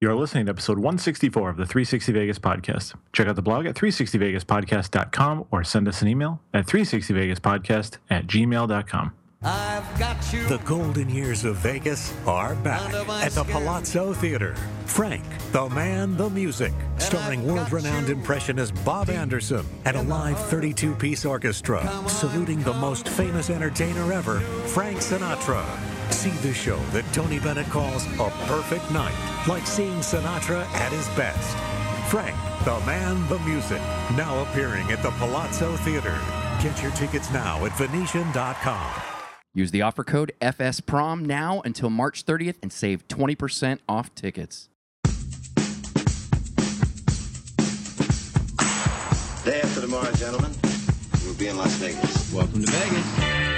[0.00, 2.94] You're listening to episode 164 of the 360 Vegas podcast.
[3.12, 9.12] Check out the blog at 360vegaspodcast.com or send us an email at 360vegaspodcast at gmail.com.
[9.42, 10.46] I've got you.
[10.46, 13.52] The golden years of Vegas are back at the skin.
[13.52, 14.54] Palazzo Theater.
[14.86, 20.94] Frank, the man, the music, starring world renowned impressionist Bob Anderson and a live 32
[20.94, 24.38] piece orchestra saluting the most famous entertainer ever,
[24.68, 25.64] Frank Sinatra.
[26.18, 29.14] See the show that Tony Bennett calls a perfect night,
[29.46, 31.56] like seeing Sinatra at his best.
[32.10, 33.80] Frank, the man, the music,
[34.16, 36.18] now appearing at the Palazzo Theater.
[36.60, 39.00] Get your tickets now at Venetian.com.
[39.54, 44.70] Use the offer code FSPROM now until March 30th and save 20% off tickets.
[49.44, 50.50] Day after tomorrow, gentlemen,
[51.24, 52.32] we'll be in Las Vegas.
[52.34, 53.57] Welcome to Vegas.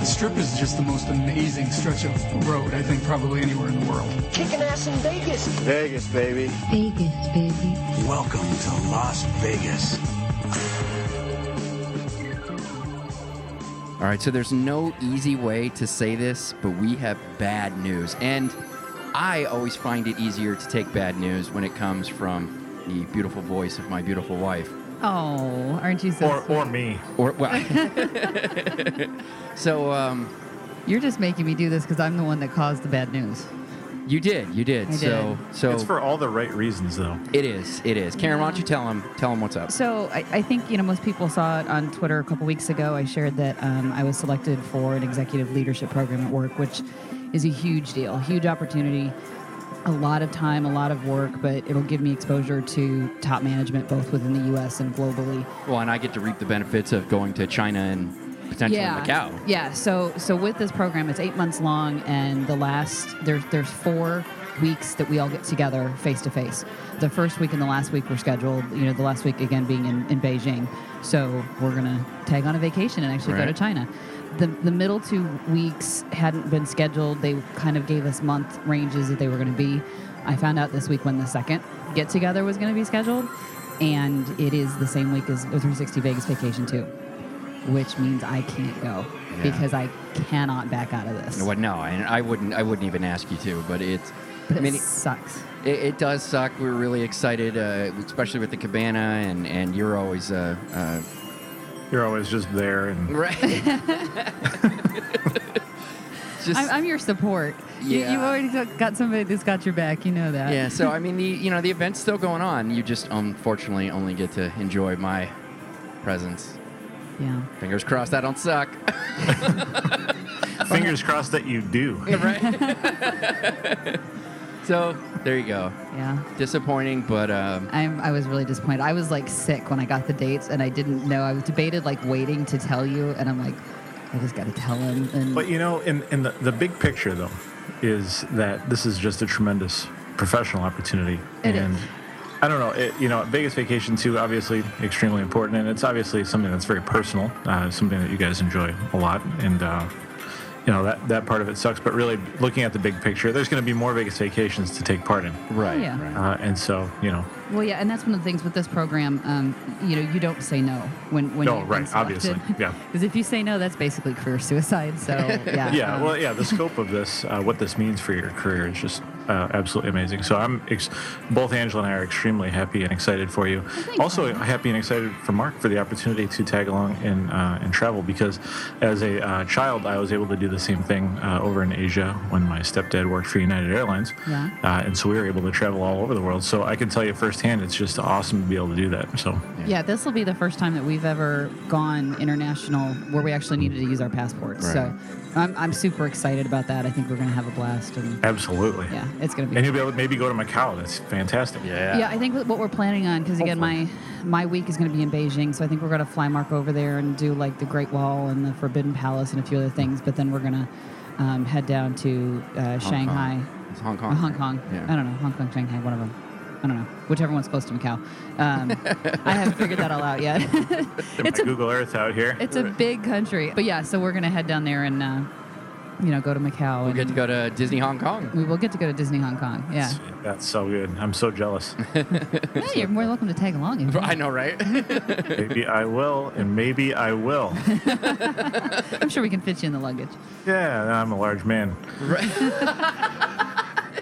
[0.00, 3.78] The Strip is just the most amazing stretch of road, I think, probably anywhere in
[3.78, 4.10] the world.
[4.32, 5.46] Kicking ass in Vegas.
[5.46, 6.46] Vegas, baby.
[6.70, 7.74] Vegas, baby.
[8.08, 9.98] Welcome to Las Vegas.
[14.00, 18.16] All right, so there's no easy way to say this, but we have bad news.
[18.22, 18.50] And
[19.14, 22.59] I always find it easier to take bad news when it comes from
[22.90, 24.70] the beautiful voice of my beautiful wife.
[25.02, 26.56] Oh, aren't you so Or, sweet?
[26.56, 26.98] or me.
[27.16, 27.50] Or, well,
[29.54, 30.28] so um,
[30.86, 33.46] You're just making me do this because I'm the one that caused the bad news.
[34.06, 34.88] you did, you did.
[34.88, 37.18] I so, so It's for all the right reasons, though.
[37.32, 38.14] it is, it is.
[38.14, 39.70] Karen, why don't you tell him, tell him what's up?
[39.70, 42.68] So I, I think you know most people saw it on Twitter a couple weeks
[42.70, 42.94] ago.
[42.94, 46.82] I shared that um, I was selected for an executive leadership program at work, which
[47.32, 49.12] is a huge deal, huge opportunity,
[49.86, 53.42] a lot of time, a lot of work, but it'll give me exposure to top
[53.42, 54.80] management both within the U.S.
[54.80, 55.44] and globally.
[55.66, 58.14] Well, and I get to reap the benefits of going to China and
[58.50, 59.40] potentially Macau.
[59.46, 59.72] Yeah.
[59.72, 64.24] So so with this program, it's eight months long, and the last there's there's four
[64.60, 66.64] weeks that we all get together face to face.
[66.98, 68.64] The first week and the last week were scheduled.
[68.72, 70.68] You know, the last week again being in, in Beijing.
[71.02, 73.88] So we're gonna tag on a vacation and actually go to China.
[74.38, 77.20] The, the middle two weeks hadn't been scheduled.
[77.20, 79.82] They kind of gave us month ranges that they were going to be.
[80.24, 81.62] I found out this week when the second
[81.94, 83.28] get together was going to be scheduled,
[83.80, 86.86] and it is the same week as the 360 Vegas vacation too
[87.68, 89.04] which means I can't go
[89.36, 89.42] Yeah.
[89.42, 91.42] because I cannot back out of this.
[91.42, 92.54] Well, no, and I wouldn't.
[92.54, 93.62] I wouldn't even ask you to.
[93.68, 94.12] But it's.
[94.48, 95.42] But I it mean, it, sucks.
[95.64, 96.52] it, it does suck.
[96.58, 101.02] We're really excited, uh, especially with the cabana, and and you're always uh, uh,
[101.90, 102.88] You're always just there.
[102.88, 103.36] And right.
[106.44, 107.54] Just I'm, I'm your support.
[107.82, 108.12] You, Yeah.
[108.12, 110.06] you've already got- got somebody that's got your back.
[110.06, 110.54] You know that.
[110.54, 110.68] yeah.
[110.68, 112.70] So I mean, the you know the event's still going on.
[112.70, 115.28] You just unfortunately only get to enjoy my
[116.02, 116.54] presence.
[117.18, 117.42] Yeah.
[117.58, 118.70] Fingers crossed I don't suck.
[120.68, 121.96] fingers crossed that you do.
[122.22, 124.00] right.
[124.70, 125.72] So there you go.
[125.96, 126.22] Yeah.
[126.38, 128.80] Disappointing, but um, I'm, I was really disappointed.
[128.80, 131.22] I was like sick when I got the dates, and I didn't know.
[131.22, 133.56] I was debated like waiting to tell you, and I'm like,
[134.12, 135.10] I just got to tell him.
[135.12, 137.32] And But you know, in, in the, the big picture, though,
[137.82, 141.18] is that this is just a tremendous professional opportunity.
[141.42, 141.82] It and is.
[142.40, 146.22] I don't know, it, you know, Vegas Vacation too, obviously extremely important, and it's obviously
[146.22, 149.86] something that's very personal, uh, something that you guys enjoy a lot, and uh,
[150.66, 151.80] you know that that part of it sucks.
[151.80, 154.82] But really, looking at the big picture, there's going to be more Vegas Vacations to
[154.82, 155.80] take part in, right.
[155.80, 156.00] yeah.
[156.00, 156.34] right.
[156.34, 158.68] uh, and so you know, Well, yeah, and that's one of the things with this
[158.68, 159.20] program.
[159.24, 160.74] Um, you know, you don't say no
[161.10, 162.74] when when No, you've right, been obviously, yeah.
[162.86, 164.98] Because if you say no, that's basically career suicide.
[164.98, 165.12] So
[165.46, 165.72] yeah.
[165.72, 168.68] yeah, um, well, yeah, the scope of this, uh, what this means for your career
[168.68, 170.22] is just uh, absolutely amazing.
[170.22, 170.90] So I'm, ex-
[171.30, 173.62] both Angela and I are extremely happy and excited for you.
[173.98, 177.72] also happy and excited for Mark for the opportunity to tag along in uh, and
[177.72, 178.38] travel because
[178.80, 181.72] as a uh, child I was able to do the same thing uh, over in
[181.72, 184.50] Asia when my stepdad worked for United Airlines, Yeah.
[184.62, 186.42] uh, and so we were able to travel all over the world.
[186.42, 189.18] So I can tell you firsthand, it's just awesome to be able to do that.
[189.18, 193.32] So Yeah, this will be the first time that we've ever gone international where we
[193.32, 194.64] actually needed to use our passports.
[194.64, 194.72] Right.
[194.74, 194.94] So
[195.36, 196.86] I'm, I'm super excited about that.
[196.86, 197.96] I think we're going to have a blast.
[197.96, 200.34] And absolutely, yeah, it's going to be And you'll be able to maybe go to
[200.34, 200.76] Macau.
[200.76, 201.62] That's fantastic.
[201.64, 201.98] Yeah.
[201.98, 203.88] Yeah, I think what we're planning on, because again, my
[204.24, 206.28] my week is going to be in Beijing, so I think we're going to fly
[206.28, 209.46] Mark over there and do like the Great Wall and the Forbidden Palace and a
[209.46, 210.00] few other things.
[210.00, 210.68] But then we're going to
[211.18, 213.42] um, head down to uh, Shanghai.
[213.70, 214.12] It's Hong Kong.
[214.12, 214.60] Or Hong Kong.
[214.72, 214.86] Yeah.
[214.88, 215.16] I don't know.
[215.18, 216.14] Hong Kong, Shanghai, one of them.
[216.62, 216.86] I don't know.
[217.08, 217.94] Whichever one's close to Macau.
[218.38, 218.70] Um,
[219.24, 220.40] I haven't figured that all out yet.
[220.40, 220.70] Get
[221.26, 222.36] it's my a Google Earth out here.
[222.38, 223.82] it's a big country, but yeah.
[223.82, 225.22] So we're gonna head down there and uh,
[226.02, 226.84] you know go to Macau.
[226.84, 228.30] We and get to go to Disney Hong Kong.
[228.34, 229.64] we will get to go to Disney Hong Kong.
[229.72, 229.92] Yeah.
[230.22, 230.90] That's so good.
[230.98, 231.74] I'm so jealous.
[231.94, 232.04] yeah
[232.74, 233.80] you're more welcome to tag along.
[233.80, 234.58] if you I know, right?
[235.28, 237.52] maybe I will, and maybe I will.
[237.86, 240.10] I'm sure we can fit you in the luggage.
[240.46, 241.76] Yeah, I'm a large man.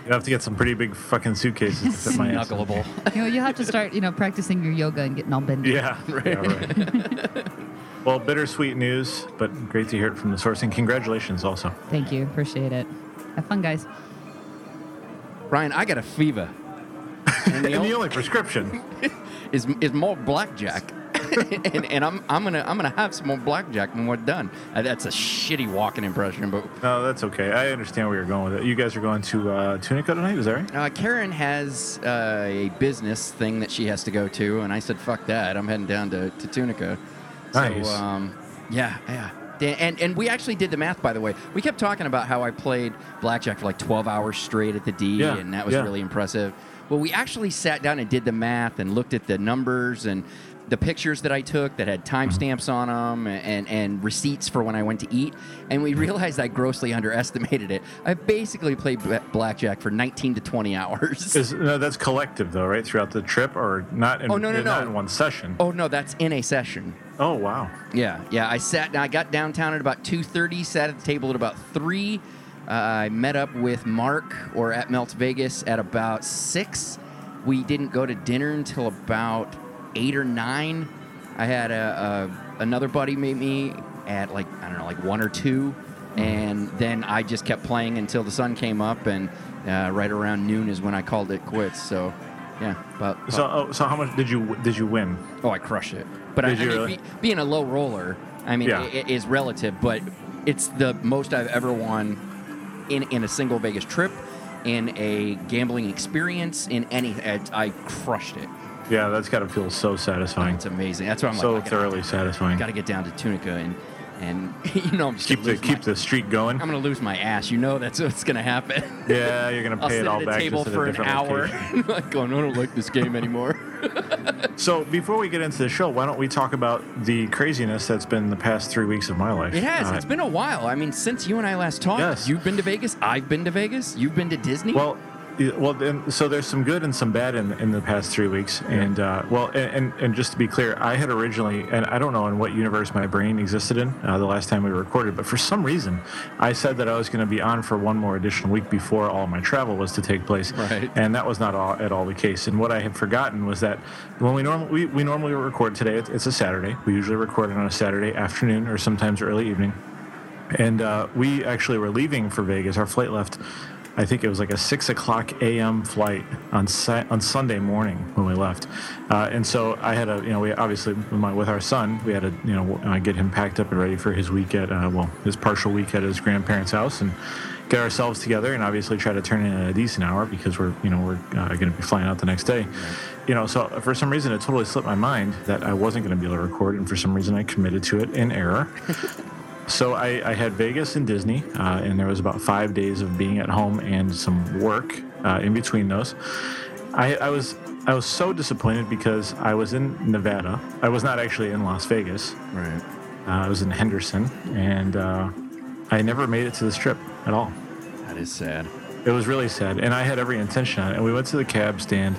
[0.08, 2.50] You have to get some pretty big fucking suitcases to fit my ass.
[2.50, 2.56] in.
[2.56, 2.86] Knuckleable.
[3.14, 5.72] You know, you have to start, you know, practicing your yoga and getting all bendy.
[5.72, 7.48] Yeah, yeah, right.
[8.06, 11.74] well, bittersweet news, but great to hear it from the source, and congratulations also.
[11.90, 12.22] Thank you.
[12.22, 12.86] Appreciate it.
[13.36, 13.84] Have fun, guys.
[15.50, 16.48] Ryan, I got a fever.
[17.44, 18.80] And And the the only only prescription.
[19.52, 20.90] is is more blackjack.
[21.74, 24.50] and, and I'm I'm gonna I'm gonna have some more blackjack when we're done.
[24.74, 27.52] Uh, that's a shitty walking impression, but No, that's okay.
[27.52, 28.66] I understand where you're going with it.
[28.66, 30.74] You guys are going to uh, Tunica tonight, is that right?
[30.74, 34.78] Uh, Karen has uh, a business thing that she has to go to, and I
[34.78, 35.56] said, "Fuck that!
[35.56, 36.98] I'm heading down to, to Tunica."
[37.54, 37.86] Nice.
[37.88, 38.36] So, um,
[38.70, 39.30] yeah, yeah.
[39.58, 41.34] Dan- And and we actually did the math, by the way.
[41.54, 44.92] We kept talking about how I played blackjack for like 12 hours straight at the
[44.92, 45.82] D, Yeah, and that was yeah.
[45.82, 46.52] really impressive.
[46.88, 50.24] Well, we actually sat down and did the math and looked at the numbers and
[50.68, 54.74] the pictures that I took that had timestamps on them and, and receipts for when
[54.76, 55.34] I went to eat.
[55.70, 57.82] And we realized I grossly underestimated it.
[58.04, 61.34] I basically played bla- blackjack for 19 to 20 hours.
[61.36, 62.84] Is, no, that's collective though, right?
[62.84, 64.22] Throughout the trip, or not?
[64.22, 64.88] In, Oh, no, no, not no.
[64.88, 65.56] in one session.
[65.58, 66.94] oh, no, that's in a session.
[67.18, 67.70] Oh, wow.
[67.92, 68.48] Yeah, yeah.
[68.48, 68.94] I sat.
[68.94, 70.62] I got downtown at about two thirty.
[70.62, 72.20] Sat at the table at about three.
[72.68, 76.98] Uh, I met up with Mark or at Melts Vegas at about six.
[77.44, 79.56] We didn't go to dinner until about
[79.94, 80.88] eight or nine.
[81.36, 83.74] I had a, a another buddy meet me
[84.06, 85.74] at like I don't know, like one or two,
[86.16, 89.28] and then I just kept playing until the sun came up, and
[89.66, 91.82] uh, right around noon is when I called it quits.
[91.82, 92.12] So,
[92.60, 95.16] yeah, about, So, oh, so how much did you did you win?
[95.44, 96.06] Oh, I crushed it.
[96.34, 96.96] But I, I mean, really?
[96.96, 98.80] be, being a low roller, I mean, Yeah.
[98.82, 100.00] i- i- is relative, but
[100.46, 102.16] it's the most I've ever won
[102.88, 104.10] in in a single Vegas trip,
[104.64, 107.14] in a gambling experience, in any.
[107.22, 108.48] I, I crushed it.
[108.90, 110.54] Yeah, that's got to feel so satisfying.
[110.54, 111.06] It's amazing.
[111.06, 112.58] That's why I'm so like, I thoroughly satisfying.
[112.58, 113.74] Got to get down to Tunica and
[114.20, 116.60] and you know I'm just keep the keep my, the streak going.
[116.60, 117.50] I'm gonna lose my ass.
[117.50, 118.82] You know that's what's gonna happen.
[119.08, 121.48] Yeah, you're gonna I'll pay sit it all at a back table for an hour,
[121.88, 123.58] like going, I don't like this game anymore.
[124.56, 128.04] So before we get into the show, why don't we talk about the craziness that's
[128.04, 129.54] been the past three weeks of my life?
[129.54, 129.90] It has.
[129.90, 130.66] Uh, it's been a while.
[130.66, 132.28] I mean, since you and I last talked, Yes.
[132.28, 132.96] you've been to Vegas.
[133.00, 133.96] I've been to Vegas.
[133.96, 134.72] You've been to Disney.
[134.72, 134.98] Well,
[135.38, 138.60] well, then, so there's some good and some bad in in the past three weeks,
[138.62, 142.12] and uh, well, and, and just to be clear, I had originally, and I don't
[142.12, 145.26] know in what universe my brain existed in uh, the last time we recorded, but
[145.26, 146.00] for some reason,
[146.38, 149.08] I said that I was going to be on for one more additional week before
[149.08, 150.90] all my travel was to take place, Right.
[150.96, 152.48] and that was not all, at all the case.
[152.48, 153.78] And what I had forgotten was that
[154.18, 156.76] when we normally we, we normally record today, it's, it's a Saturday.
[156.84, 159.72] We usually record it on a Saturday afternoon or sometimes early evening
[160.58, 162.78] and uh, we actually were leaving for Vegas.
[162.78, 163.38] Our flight left,
[163.98, 165.82] I think it was like a six o'clock a.m.
[165.82, 166.68] flight on
[167.10, 168.68] on Sunday morning when we left.
[169.10, 172.00] Uh, and so I had a, you know, we obviously with, my, with our son,
[172.04, 174.54] we had to, you know, uh, get him packed up and ready for his week
[174.54, 177.12] at, uh, well, his partial week at his grandparents' house, and
[177.68, 180.72] get ourselves together, and obviously try to turn in at a decent hour because we're,
[180.84, 182.68] you know, we're uh, going to be flying out the next day.
[183.26, 186.16] You know, so for some reason it totally slipped my mind that I wasn't going
[186.16, 188.68] to be able to record, and for some reason I committed to it in error.
[189.68, 193.18] So I, I had Vegas and Disney, uh, and there was about five days of
[193.18, 196.14] being at home and some work uh, in between those.
[196.94, 197.54] I, I was
[197.86, 200.60] I was so disappointed because I was in Nevada.
[200.82, 202.34] I was not actually in Las Vegas.
[202.52, 202.82] right.
[203.26, 205.30] Uh, I was in Henderson, and uh,
[205.90, 206.96] I never made it to the strip
[207.26, 207.52] at all.
[208.06, 208.66] That is sad.
[209.04, 210.96] It was really sad, and I had every intention on it.
[210.96, 212.16] And we went to the cab stand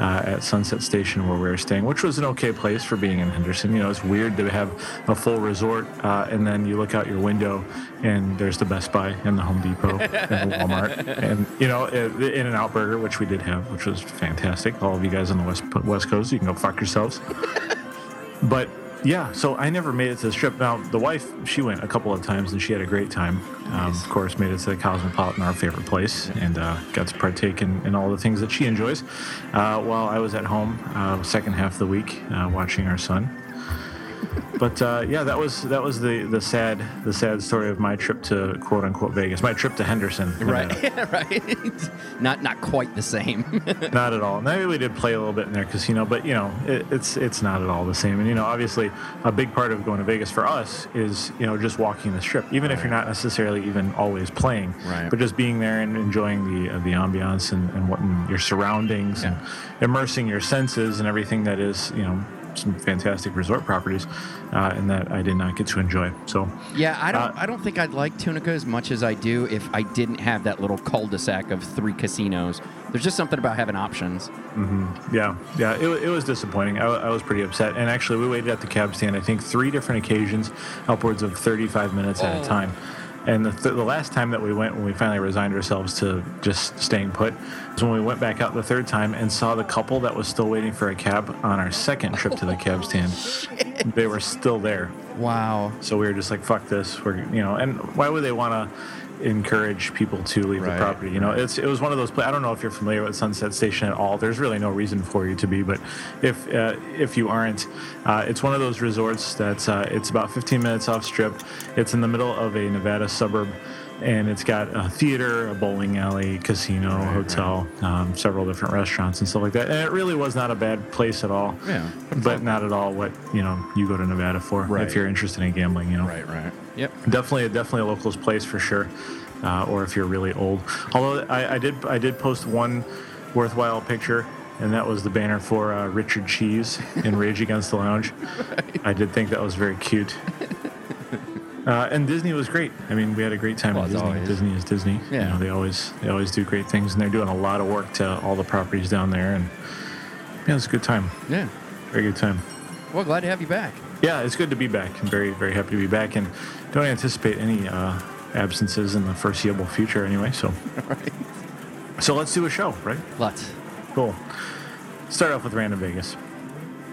[0.00, 3.20] uh, at Sunset Station where we were staying, which was an okay place for being
[3.20, 3.72] in Henderson.
[3.72, 4.70] You know, it's weird to have
[5.08, 7.64] a full resort, uh, and then you look out your window,
[8.02, 11.84] and there's the Best Buy and the Home Depot and the Walmart, and you know,
[11.84, 14.82] uh, In and Out Burger, which we did have, which was fantastic.
[14.82, 17.20] All of you guys on the west West Coast, you can go fuck yourselves.
[18.42, 18.68] but
[19.04, 20.58] yeah, so I never made it to the strip.
[20.58, 23.40] Now the wife, she went a couple of times and she had a great time.
[23.72, 27.18] Um, of course, made it to the Cosmopolitan, our favorite place, and uh, got to
[27.18, 29.02] partake in, in all the things that she enjoys.
[29.52, 32.98] Uh, while I was at home, uh, second half of the week, uh, watching our
[32.98, 33.41] son.
[34.58, 37.96] But uh, yeah, that was that was the the sad the sad story of my
[37.96, 39.42] trip to quote unquote Vegas.
[39.42, 40.32] My trip to Henderson.
[40.52, 40.72] Right,
[41.12, 41.90] right.
[42.20, 43.62] Not not quite the same.
[43.92, 44.40] not at all.
[44.40, 47.16] Maybe we did play a little bit in their casino, but you know, it, it's
[47.16, 48.18] it's not at all the same.
[48.20, 48.90] And you know, obviously,
[49.24, 52.20] a big part of going to Vegas for us is you know just walking the
[52.20, 55.08] strip, even if you're not necessarily even always playing, Right.
[55.08, 58.38] but just being there and enjoying the uh, the ambiance and, and what and your
[58.38, 59.36] surroundings and
[59.80, 62.22] immersing your senses and everything that is you know
[62.58, 64.06] some fantastic resort properties,
[64.52, 66.12] uh, and that I did not get to enjoy.
[66.26, 67.22] So Yeah, I don't.
[67.22, 70.20] Uh, I don't think I'd like Tunica as much as I do if I didn't
[70.20, 72.60] have that little cul-de-sac of three casinos.
[72.90, 74.28] There's just something about having options.
[75.12, 76.78] Yeah, yeah, it, it was disappointing.
[76.78, 77.76] I, I was pretty upset.
[77.76, 80.50] And actually, we waited at the cab stand, I think, three different occasions,
[80.88, 82.42] upwards of 35 minutes at Oh.
[82.42, 82.72] a time.
[83.26, 86.24] And the, th- the last time that we went, when we finally resigned ourselves to
[86.40, 87.34] just staying put,
[87.72, 90.26] was when we went back out the third time and saw the couple that was
[90.26, 93.12] still waiting for a cab on our second trip to the cab oh, stand.
[93.94, 94.90] They were still there.
[95.16, 95.72] Wow.
[95.80, 97.04] So we were just like, fuck this.
[97.04, 98.76] We're, you know, and why would they want to
[99.22, 101.10] encourage people to leave Right, the property?
[101.10, 102.10] You know, it's it was one of those.
[102.10, 104.18] Pla- I don't know if you're familiar with Sunset Station at all.
[104.18, 105.80] There's really no reason for you to be, but
[106.22, 107.66] if uh, if you aren't,
[108.04, 111.34] uh, it's one of those resorts that's uh, it's about 15 minutes off strip.
[111.76, 113.48] It's in the middle of a Nevada suburb.
[114.00, 119.28] And it's got a theater, a bowling alley, casino, hotel, Um, several different restaurants and
[119.28, 119.68] stuff like that.
[119.70, 121.54] And it really was not a bad place at all.
[121.68, 121.88] Yeah.
[122.16, 124.84] But not at all what you know you go to Nevada for Right.
[124.88, 125.92] if you're interested in gambling.
[125.92, 126.06] You know.
[126.08, 126.26] Right.
[126.26, 126.52] Right.
[126.76, 126.92] Yep.
[127.08, 128.88] Definitely, definitely a locals place for sure.
[129.42, 130.60] Uh, or if you're really old.
[130.94, 132.84] Although I, I did, I did post one
[133.34, 134.24] worthwhile picture,
[134.60, 138.12] and that was the banner for uh, Richard Cheese in Rage Against the Lounge.
[138.84, 140.14] I did think that was very cute.
[141.66, 142.72] Uh, and Disney was great.
[142.90, 144.06] I mean, we had a great time Well, at Disney.
[144.08, 144.26] always.
[144.28, 145.00] Disney is Disney.
[145.12, 145.26] Yeah.
[145.26, 147.68] You know, they always they always do great things, and they're doing a lot of
[147.68, 149.34] work to all the properties down there.
[149.36, 149.48] And
[150.46, 151.10] yeah, it was a good time.
[151.28, 151.48] Yeah.
[151.90, 152.40] Very good time.
[152.92, 153.72] Well, glad to have you back.
[154.02, 154.90] Yeah, it's good to be back.
[155.00, 156.28] I'm very, very happy to be back, and
[156.72, 157.98] don't anticipate any uh,
[158.34, 160.30] absences in the foreseeable future anyway.
[160.32, 160.48] So,
[160.88, 161.12] right.
[162.00, 162.98] so let's do a show, right?
[163.18, 163.50] Let's.
[163.94, 164.14] Cool.
[165.08, 166.16] Start off with Random Vegas.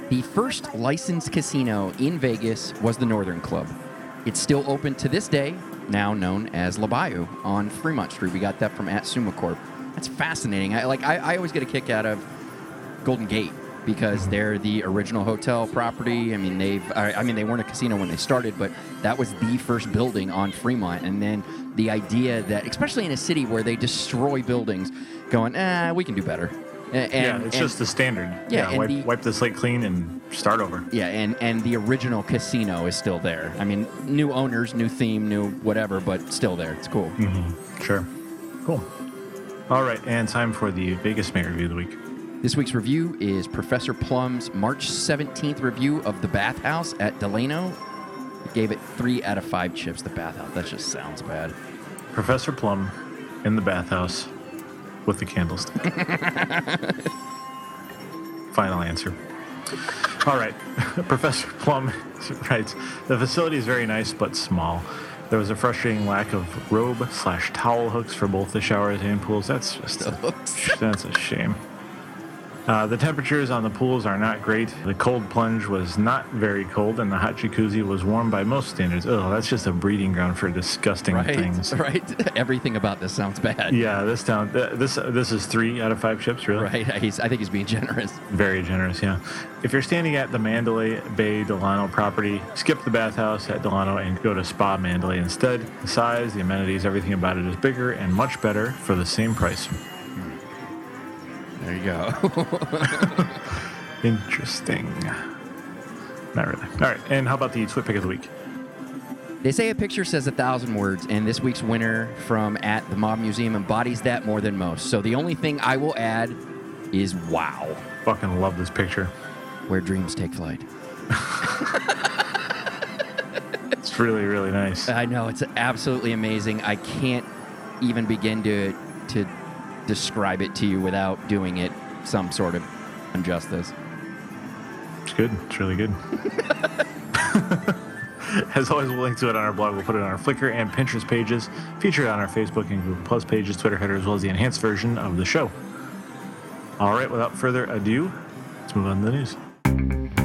[0.09, 3.67] The first licensed casino in Vegas was the Northern Club.
[4.25, 5.53] It's still open to this day,
[5.89, 8.31] now known as La Bayou on Fremont Street.
[8.31, 9.57] We got that from at Summa Corp.
[9.95, 10.75] That's fascinating.
[10.75, 11.03] I like.
[11.03, 12.25] I, I always get a kick out of
[13.03, 13.51] Golden Gate
[13.93, 16.33] because they're the original hotel property.
[16.33, 16.83] I mean, they've.
[16.95, 20.29] I, mean, they weren't a casino when they started, but that was the first building
[20.29, 21.03] on Fremont.
[21.03, 21.43] And then
[21.75, 24.91] the idea that, especially in a city where they destroy buildings,
[25.31, 26.51] going, ah, we can do better.
[26.93, 28.31] And, yeah, it's and- just the standard.
[28.49, 30.85] Yeah, and wipe, the- wipe the slate clean and start over.
[30.91, 33.51] Yeah, and and the original casino is still there.
[33.57, 36.73] I mean, new owners, new theme, new whatever, but still there.
[36.73, 37.11] It's cool.
[37.81, 38.05] Sure.
[38.65, 38.83] Cool.
[39.69, 42.08] All right, and time for the Vegas Mayor Review of the Week.
[42.41, 47.73] This week's review is Professor Plum's March 17th review of the bathhouse at Delano.
[48.45, 50.01] He gave it three out of five chips.
[50.01, 50.49] The bathhouse.
[50.53, 51.53] That just sounds bad.
[52.13, 52.89] Professor Plum
[53.43, 54.29] in the bathhouse
[55.05, 55.83] with the candlestick.
[58.53, 59.13] Final answer.
[60.25, 60.55] All right.
[61.09, 61.91] Professor Plum
[62.49, 62.73] writes
[63.09, 64.81] The facility is very nice but small.
[65.29, 69.21] There was a frustrating lack of robe slash towel hooks for both the showers and
[69.21, 69.47] pools.
[69.47, 70.11] That's just a,
[70.79, 71.53] that's a shame.
[72.69, 74.71] Uh, the temperatures on the pools are not great.
[74.85, 78.69] The cold plunge was not very cold, and the hot jacuzzi was warm by most
[78.69, 79.07] standards.
[79.07, 81.73] Oh, that's just a breeding ground for disgusting Right, things.
[81.79, 82.03] right.
[82.37, 83.73] Everything about this sounds bad.
[83.73, 84.53] Yeah, this town.
[84.53, 86.61] th- This this is three out of five chips, really.
[86.63, 86.93] Right.
[87.01, 88.11] He's, I think he's being generous.
[88.29, 89.17] Very generous, yeah.
[89.63, 94.21] If you're standing at the Mandalay Bay Delano property, skip the bathhouse at Delano and
[94.21, 95.61] go to Spa Mandalay instead.
[95.81, 99.33] The size, the amenities, everything about it is bigger and much better for the same
[99.33, 99.67] price.
[101.69, 103.27] There you go.
[104.03, 104.91] Interesting.
[106.33, 106.65] Not really.
[106.73, 108.27] All right, and how about the Twit Pick of the Week?
[109.43, 112.95] They say a picture says a thousand words, and this week's winner from at the
[112.95, 114.87] Mob Museum embodies that more than most.
[114.89, 116.35] So the only thing I will add
[116.91, 119.05] is wow, Fucking love this picture.
[119.67, 120.61] where dreams take flight.
[123.71, 124.89] It's really, really nice.
[124.89, 126.61] I know it's absolutely amazing.
[126.63, 127.25] I can't
[127.81, 128.75] even begin to
[129.09, 129.25] to
[129.89, 131.71] describe it to you without doing it
[132.05, 132.63] some sort of
[133.15, 133.73] injustice.
[135.01, 135.31] It's good.
[135.47, 135.89] It's really good.
[138.53, 139.73] As always, we'll link to it on our blog.
[139.73, 143.03] We'll put it on our Flickr and Pinterest pages, featured on our Facebook and Google
[143.03, 145.49] Plus pages, Twitter header, as well as the enhanced version of the show.
[146.79, 148.11] All right, without further ado,
[148.61, 150.18] let's move on to the news.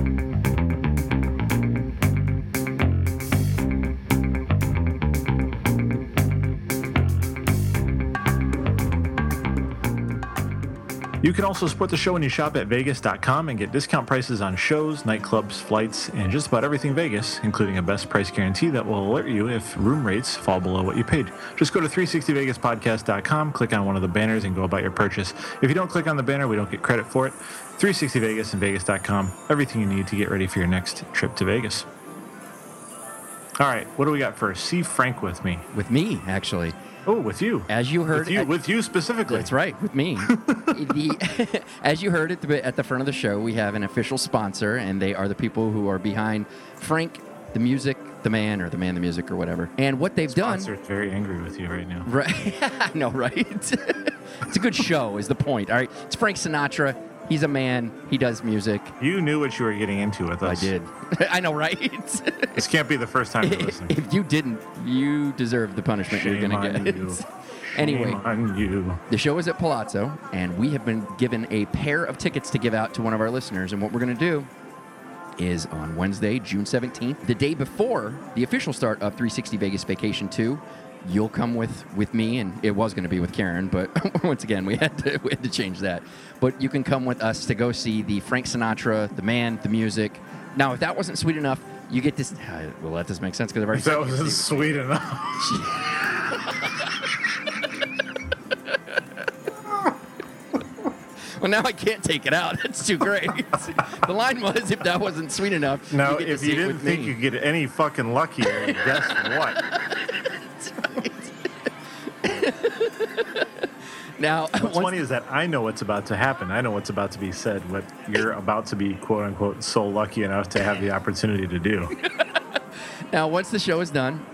[11.24, 14.42] You can also support the show when you shop at Vegas.com and get discount prices
[14.42, 18.84] on shows, nightclubs, flights, and just about everything Vegas, including a best price guarantee that
[18.84, 21.32] will alert you if room rates fall below what you paid.
[21.56, 25.32] Just go to 360vegaspodcast.com, click on one of the banners, and go about your purchase.
[25.62, 27.32] If you don't click on the banner, we don't get credit for it.
[27.32, 31.46] 360 Vegas and Vegas.com, everything you need to get ready for your next trip to
[31.46, 31.86] Vegas.
[33.58, 34.66] All right, what do we got first?
[34.66, 35.58] See Frank with me.
[35.74, 36.74] With me, actually.
[37.06, 37.64] Oh, with you.
[37.68, 39.36] As you heard, with you, at- with you specifically.
[39.38, 40.14] That's right, with me.
[40.16, 43.82] the, as you heard at the, at the front of the show, we have an
[43.82, 46.46] official sponsor, and they are the people who are behind
[46.76, 47.20] Frank,
[47.52, 49.68] the music, the man, or the man, the music, or whatever.
[49.78, 50.60] And what they've done.
[50.60, 52.02] Sponsor's very angry with you right now.
[52.06, 52.54] Right.
[52.62, 53.36] I know, right?
[53.36, 55.70] it's a good show, is the point.
[55.70, 55.90] All right.
[56.06, 56.96] It's Frank Sinatra.
[57.28, 57.92] He's a man.
[58.10, 58.80] He does music.
[59.00, 60.62] You knew what you were getting into with us.
[60.62, 60.82] I did.
[61.30, 61.78] I know, right?
[62.54, 63.98] This can't be the first time you're listening.
[63.98, 66.94] if you didn't, you deserve the punishment you're going to get.
[66.96, 67.12] you.
[67.76, 68.96] anyway, on you.
[69.10, 72.58] the show is at Palazzo, and we have been given a pair of tickets to
[72.58, 73.72] give out to one of our listeners.
[73.72, 74.46] And what we're going to do
[75.36, 80.28] is on Wednesday, June 17th, the day before the official start of 360 Vegas Vacation
[80.28, 80.60] 2.
[81.08, 83.90] You'll come with with me, and it was going to be with Karen, but
[84.24, 86.02] once again, we had to we had to change that.
[86.40, 89.68] But you can come with us to go see the Frank Sinatra, the man, the
[89.68, 90.18] music.
[90.56, 92.32] Now, if that wasn't sweet enough, you get this.
[92.32, 93.82] Uh, well, let this make sense because I've already.
[93.82, 95.02] That wasn't sweet enough.
[101.40, 102.56] Well, now I can't take it out.
[102.64, 103.28] It's too great.
[104.06, 106.78] the line was, if that wasn't sweet enough, Now, you get to if you didn't
[106.78, 107.06] think me.
[107.08, 109.06] you'd get any fucking luckier, guess
[109.36, 109.93] what?
[114.18, 116.50] Now, What's funny is that I know what's about to happen.
[116.50, 117.68] I know what's about to be said.
[117.70, 121.58] What you're about to be, quote unquote, so lucky enough to have the opportunity to
[121.58, 122.00] do.
[123.12, 124.24] now, once the show is done,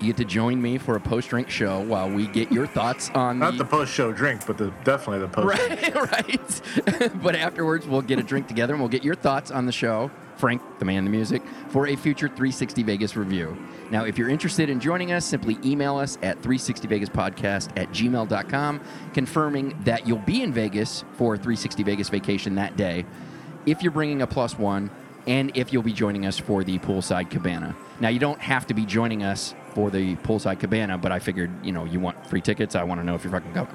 [0.00, 3.38] you get to join me for a post-drink show while we get your thoughts on
[3.38, 5.58] Not the post-show drink, but the definitely the post.
[5.58, 7.12] right, right.
[7.22, 10.10] but afterwards, we'll get a drink together and we'll get your thoughts on the show,
[10.36, 13.56] Frank, the man, the music, for a future 360 Vegas review.
[13.90, 18.80] Now, if you're interested in joining us, simply email us at 360vegaspodcast at gmail.com,
[19.14, 23.04] confirming that you'll be in Vegas for 360 Vegas vacation that day.
[23.64, 24.90] If you're bringing a plus one,
[25.26, 27.74] and if you'll be joining us for the poolside cabana.
[28.00, 31.50] Now, you don't have to be joining us for the poolside cabana, but I figured,
[31.64, 32.74] you know, you want free tickets.
[32.74, 33.68] I want to know if you're fucking going.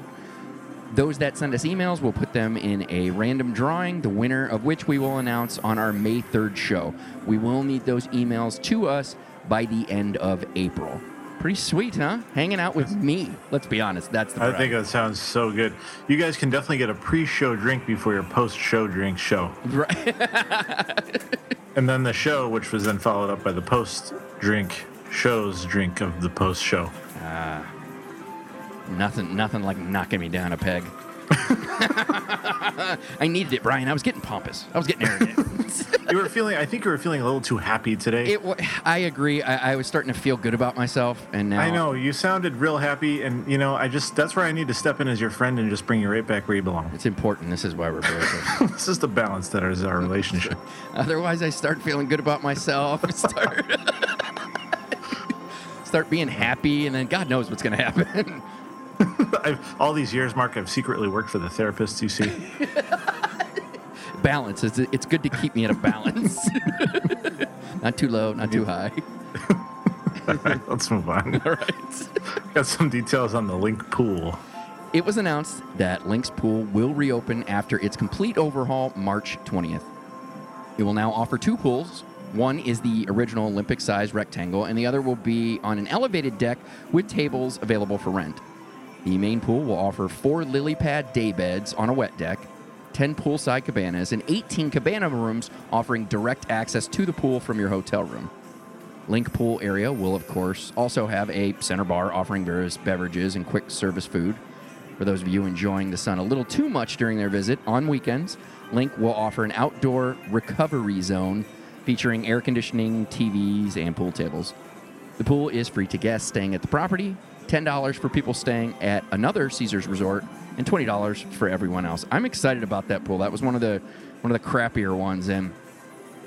[0.94, 4.66] Those that send us emails, we'll put them in a random drawing, the winner of
[4.66, 6.94] which we will announce on our May 3rd show.
[7.26, 9.16] We will need those emails to us
[9.48, 11.00] by the end of April.
[11.42, 12.20] Pretty sweet, huh?
[12.36, 13.32] Hanging out with me.
[13.50, 15.74] Let's be honest, that's the I think that sounds so good.
[16.08, 19.52] You guys can definitely get a pre-show drink before your post-show drink show.
[19.66, 20.16] Right.
[21.76, 26.22] And then the show, which was then followed up by the post-drink show's drink of
[26.22, 26.92] the post-show.
[27.22, 27.66] Ah.
[28.90, 30.84] Nothing, nothing like knocking me down a peg.
[33.20, 33.88] I needed it, Bryan.
[33.88, 34.66] I was getting pompous.
[34.74, 35.48] I was getting arrogant.
[36.12, 38.26] You were feeling, I think you were feeling a little too happy today.
[38.34, 39.42] it, wa- I agree.
[39.42, 42.58] I, I was starting to feel good about myself, and now I know you sounded
[42.58, 45.22] real happy, and you know, I just that's where I need to step in as
[45.22, 46.92] your friend and just bring you right back where you belong.
[46.94, 47.50] it's important.
[47.50, 48.30] This is why we're brothers.
[48.74, 50.58] this is the balance that is our relationship.
[50.94, 53.10] Otherwise, I start feeling good about myself.
[53.16, 53.66] Start,
[55.86, 58.42] start being happy, and then God knows what's going to happen.
[59.44, 62.02] I've, all these years, Mark, I've secretly worked for the therapists.
[62.02, 62.32] You see,
[64.22, 64.64] balance.
[64.64, 66.38] It's, it's good to keep me at a balance.
[67.82, 68.92] not too low, not too high.
[70.28, 71.42] all right, let's move on.
[71.46, 72.54] All right.
[72.54, 74.38] Got some details on the Linq pool.
[74.94, 79.84] It was announced that Linq's Pool will reopen after its complete overhaul March 20th.
[80.78, 82.02] It will now offer two pools.
[82.34, 86.38] One is the original Olympic sized rectangle, and the other will be on an elevated
[86.38, 86.58] deck
[86.92, 88.38] with tables available for rent.
[89.06, 92.40] The main pool will offer four lily pad day beds on a wet deck,
[92.94, 97.70] 10 poolside cabanas, and 18 cabana rooms offering direct access to the pool from your
[97.70, 98.30] hotel room.
[99.08, 103.46] Linq Pool area will, of course, also have a center bar offering various beverages and
[103.46, 104.36] quick service food.
[104.98, 107.88] For those of you enjoying the sun a little too much during their visit on
[107.88, 108.38] weekends,
[108.72, 111.44] Linq will offer an outdoor recovery zone
[111.86, 114.54] featuring air conditioning, TVs, and pool tables.
[115.18, 117.18] The pool is free to guests staying at the property,
[117.52, 120.24] $10 for people staying at another Caesars resort,
[120.58, 122.06] and $20 for everyone else.
[122.10, 123.18] I'm excited about that pool.
[123.18, 123.82] That was one of the
[124.22, 125.52] one of the crappier ones and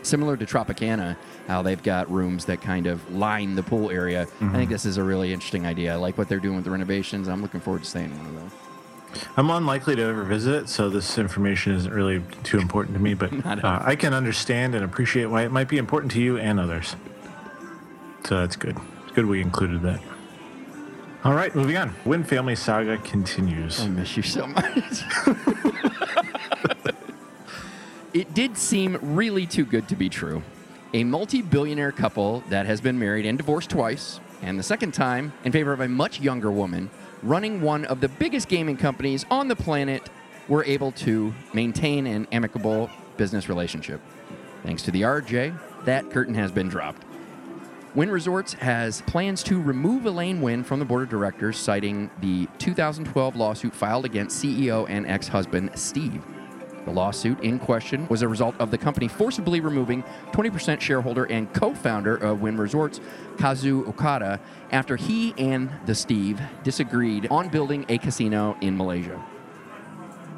[0.02, 4.26] similar to Tropicana, how they've got rooms that kind of line the pool area.
[4.40, 5.92] I think this is a really interesting idea.
[5.92, 7.28] I like what they're doing with the renovations.
[7.28, 9.22] I'm looking forward to staying in one of those.
[9.37, 13.14] I'm unlikely to ever visit so this information isn't really too important to me.
[13.14, 16.58] But uh, I can understand and appreciate why it might be important to you and
[16.58, 16.96] others.
[18.24, 18.76] So that's good.
[19.04, 20.00] It's good we included that.
[21.24, 21.94] All right, moving on.
[22.04, 23.80] Wynn Family Saga continues.
[23.80, 25.02] I miss you so much.
[28.12, 30.42] it did seem really too good to be true.
[30.92, 35.32] A multi billionaire couple that has been married and divorced twice, and the second time
[35.44, 36.90] in favor of a much younger woman,
[37.22, 40.10] running one of the biggest gaming companies on the planet,
[40.46, 44.02] were able to maintain an amicable business relationship.
[44.62, 47.02] Thanks to the RJ, that curtain has been dropped.
[47.94, 52.48] Wynn Resorts has plans to remove Elaine Wynn from the board of directors, citing the
[52.59, 56.20] 2012 lawsuit filed against CEO and ex husband Steve.
[56.87, 60.02] The lawsuit in question was a result of the company forcibly removing
[60.33, 63.00] 20% shareholder and co founder of Wynn Resorts,
[63.37, 64.40] Kazuo Okada,
[64.72, 69.24] after he and the Steve disagreed on building a casino in Malaysia.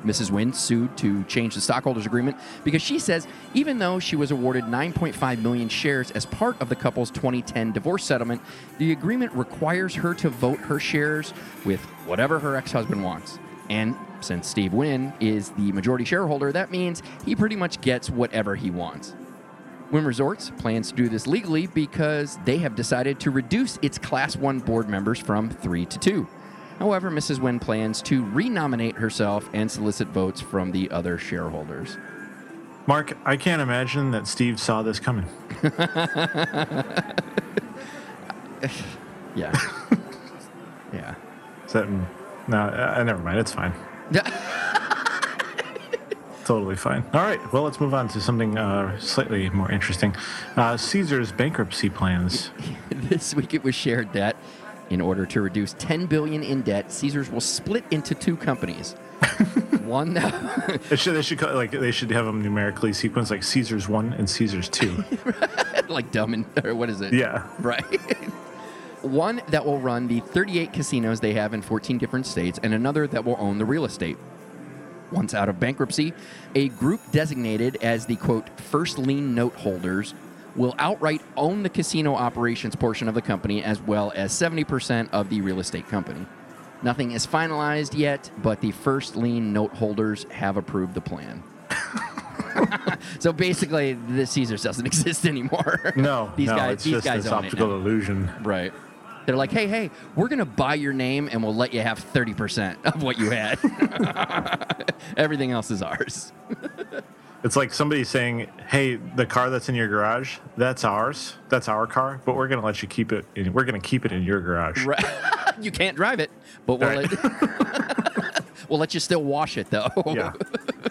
[0.07, 0.31] Mrs.
[0.31, 4.65] Wynn sued to change the stockholders agreement because she says even though she was awarded
[4.65, 8.41] 9.5 million shares as part of the couple's 2010 divorce settlement,
[8.79, 13.39] the agreement requires her to vote her shares with whatever her ex-husband wants.
[13.69, 18.55] And since Steve Wynn is the majority shareholder, that means he pretty much gets whatever
[18.55, 19.15] he wants.
[19.91, 24.37] Wynn Resorts plans to do this legally because they have decided to reduce its Class
[24.37, 26.29] 1 board members from 3 to 2.
[26.79, 27.39] However, Mrs.
[27.39, 31.97] Wynn plans to renominate herself and solicit votes from the other shareholders.
[32.87, 35.27] Mark, I can't imagine that Steve saw this coming.
[39.37, 39.53] Yeah.
[40.93, 41.15] yeah.
[41.67, 41.89] Is that,
[42.49, 43.39] no, uh, never mind.
[43.39, 43.73] It's fine.
[44.11, 44.23] Yeah.
[46.45, 47.05] Totally fine.
[47.13, 47.41] All right.
[47.53, 50.17] Well, let's move on to something uh, slightly more interesting.
[50.57, 52.51] Uh, Caesar's bankruptcy plans.
[52.91, 54.37] this week it was shared that
[54.91, 58.93] in order to reduce 10 billion in debt, Caesars will split into two companies.
[59.85, 63.43] One that They should, they should call, like they should have them numerically sequenced, like
[63.45, 65.05] Caesar's one and Caesar's two.
[65.89, 67.13] like dumb and or what is it?
[67.13, 67.47] yeah.
[67.61, 67.85] Right.
[69.03, 73.07] One that will run the 38 casinos they have in 14 different states, and another
[73.07, 74.17] that will own the real estate.
[75.13, 76.13] Once out of bankruptcy,
[76.57, 80.15] a group designated as the quote first lien note holders
[80.57, 85.29] will outright own the casino operations portion of the company as well as 70% of
[85.29, 86.27] the real estate company.
[86.83, 91.43] Nothing is finalized yet, but the first lien note holders have approved the plan.
[93.19, 95.93] so basically, the Caesars doesn't exist anymore.
[95.97, 97.75] No, these no, guys, it's these just guys this own it optical now.
[97.75, 98.31] illusion.
[98.43, 98.73] Right.
[99.25, 101.99] They're like, hey, hey, we're going to buy your name and we'll let you have
[101.99, 103.59] 30% of what you had.
[105.17, 106.33] Everything else is ours.
[107.47, 111.35] It's like somebody saying, "Hey, the car that's in your garage, that's ours.
[111.49, 113.25] That's our car, but we're going to let you keep it.
[113.37, 115.05] In, we're going to keep it in your garage." Right.
[115.61, 116.31] you can't drive it,
[116.67, 117.09] but we'll, Right.
[117.25, 119.89] let, we'll let you still wash it, though.
[120.07, 120.33] Yeah.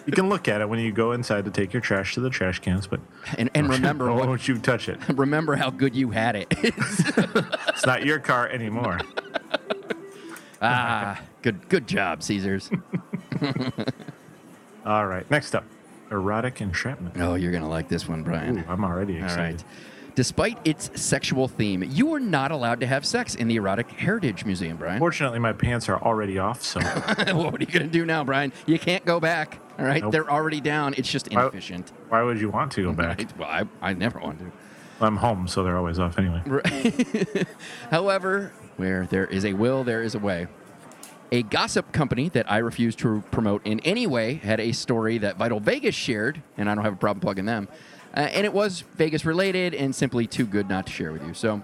[0.06, 2.30] You can look at it when you go inside to take your trash to the
[2.30, 3.00] trash cans, but
[3.36, 4.98] And, and remember, don't what, you touch it?
[5.10, 6.46] remember how good you had it.
[6.62, 8.98] It's not your car anymore.
[10.62, 12.70] ah, good, good job, Caesars.
[14.86, 15.64] All right, next up,
[16.10, 17.16] erotic entrapment.
[17.18, 18.58] Oh, you're going to like this one, Bryan.
[18.58, 19.56] Ooh, I'm already excited.
[19.62, 19.64] right.
[20.14, 24.46] Despite its sexual theme, you are not allowed to have sex in the Erotic Heritage
[24.46, 24.98] Museum, Bryan.
[24.98, 26.80] Fortunately, my pants are already off, so
[27.34, 28.50] what are you going to do now, Bryan?
[28.64, 29.60] You can't go back.
[29.78, 30.12] All right, Nope.
[30.12, 30.94] they're already down.
[30.96, 31.92] It's just Why- inefficient.
[32.08, 33.18] why would you want to go back?
[33.18, 33.38] Right?
[33.38, 34.50] Well, I, I never want to.
[35.02, 36.40] I'm home, so they're always off anyway.
[36.46, 37.46] Right.
[37.90, 40.46] However, where there is a will, there is a way.
[41.32, 45.36] A gossip company that I refuse to promote in any way had a story that
[45.36, 47.68] Vital Vegas shared, and I don't have a problem plugging them.
[48.16, 51.34] Uh, and it was Vegas related and simply too good not to share with you.
[51.34, 51.62] So,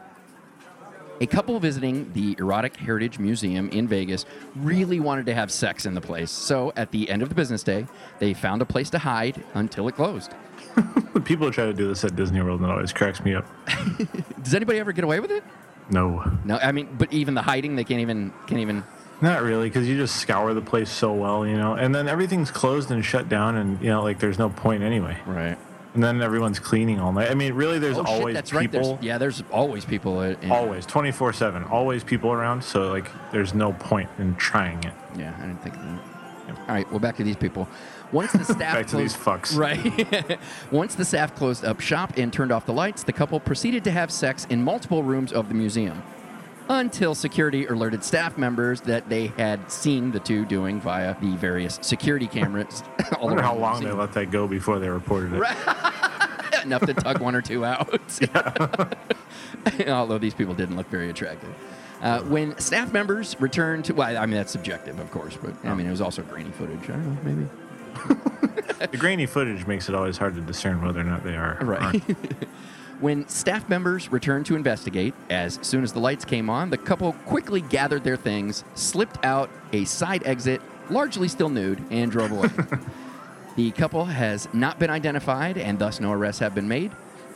[1.20, 5.94] a couple visiting the Erotic Heritage Museum in Vegas really wanted to have sex in
[5.94, 6.33] the place.
[6.33, 7.87] So, at the end of the business day,
[8.18, 10.35] they found a place to hide until it closed.
[11.25, 13.46] People try to do this at Disney World, and it always cracks me up.
[14.42, 15.44] Does anybody ever get away with it?
[15.88, 18.83] No, No, I mean, but even the hiding, they can't even can't even.
[19.23, 22.51] Not really, because you just scour the place so well, you know, and then everything's
[22.51, 25.17] closed and shut down, and you know, like there's no point anyway.
[25.27, 25.57] Right.
[25.95, 27.31] And then everyone's cleaning all night.
[27.31, 28.71] I mean, really, there's oh, always shit, that's right.
[28.71, 28.95] people.
[28.95, 30.23] There's, yeah, there's always people.
[30.23, 32.65] In, Always, 24 7, always people around.
[32.65, 34.95] So, like, there's no point in trying it.
[35.19, 36.01] Yeah, I didn't think of that.
[36.49, 37.69] All right, well, back to these people.
[38.11, 39.57] Once the staff Back to these fucks.
[39.57, 40.39] Right.
[40.71, 43.91] Once the staff closed up shop and turned off the lights, the couple proceeded to
[43.91, 46.03] have sex in multiple rooms of the museum.
[46.68, 51.79] Until security alerted staff members that they had seen the two doing via the various
[51.83, 52.83] security cameras.
[52.98, 55.42] I wonder how around the long they let that go before they reported it.
[56.64, 57.88] enough to tug one or two out.
[59.88, 61.53] Although these people didn't look very attractive.
[62.01, 65.75] Uh, when staff members returned to, well, I mean, that's subjective, of course, but I
[65.75, 66.83] mean, it was also grainy footage.
[66.85, 67.48] I don't know, maybe.
[68.90, 71.59] The grainy footage makes it always hard to discern whether or not they are.
[71.61, 72.03] Right.
[73.03, 77.12] When staff members returned to investigate, as soon as the lights came on, the couple
[77.27, 82.49] quickly gathered their things, slipped out a side exit, largely still nude, and drove away.
[83.55, 86.91] The couple has not been identified, and thus no arrests have been made.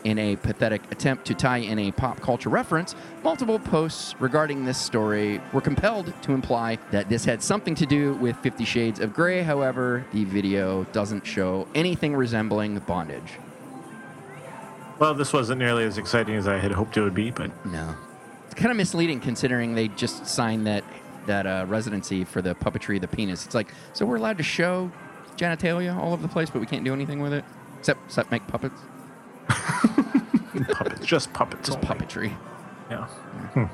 [0.05, 4.79] In a pathetic attempt to tie in a pop culture reference, multiple posts regarding this
[4.79, 9.13] story were compelled to imply that this had something to do with Fifty Shades of
[9.13, 9.43] Grey.
[9.43, 13.39] However, the video doesn't show anything resembling bondage.
[14.99, 17.95] Well, this wasn't nearly as exciting as I had hoped it would be, but No.
[18.47, 20.85] It's kind of misleading considering they just signed that
[21.27, 23.45] that uh, residency for the puppetry of the penis.
[23.45, 24.93] It's like, so we're allowed to show
[25.37, 27.45] genitalia all over the place, but we can't do anything with it
[27.81, 28.81] except, except make puppets.
[30.73, 31.69] puppets, just puppets.
[31.69, 31.89] Just only.
[31.89, 32.37] puppetry.
[32.91, 33.07] Yeah.
[33.55, 33.65] Hmm.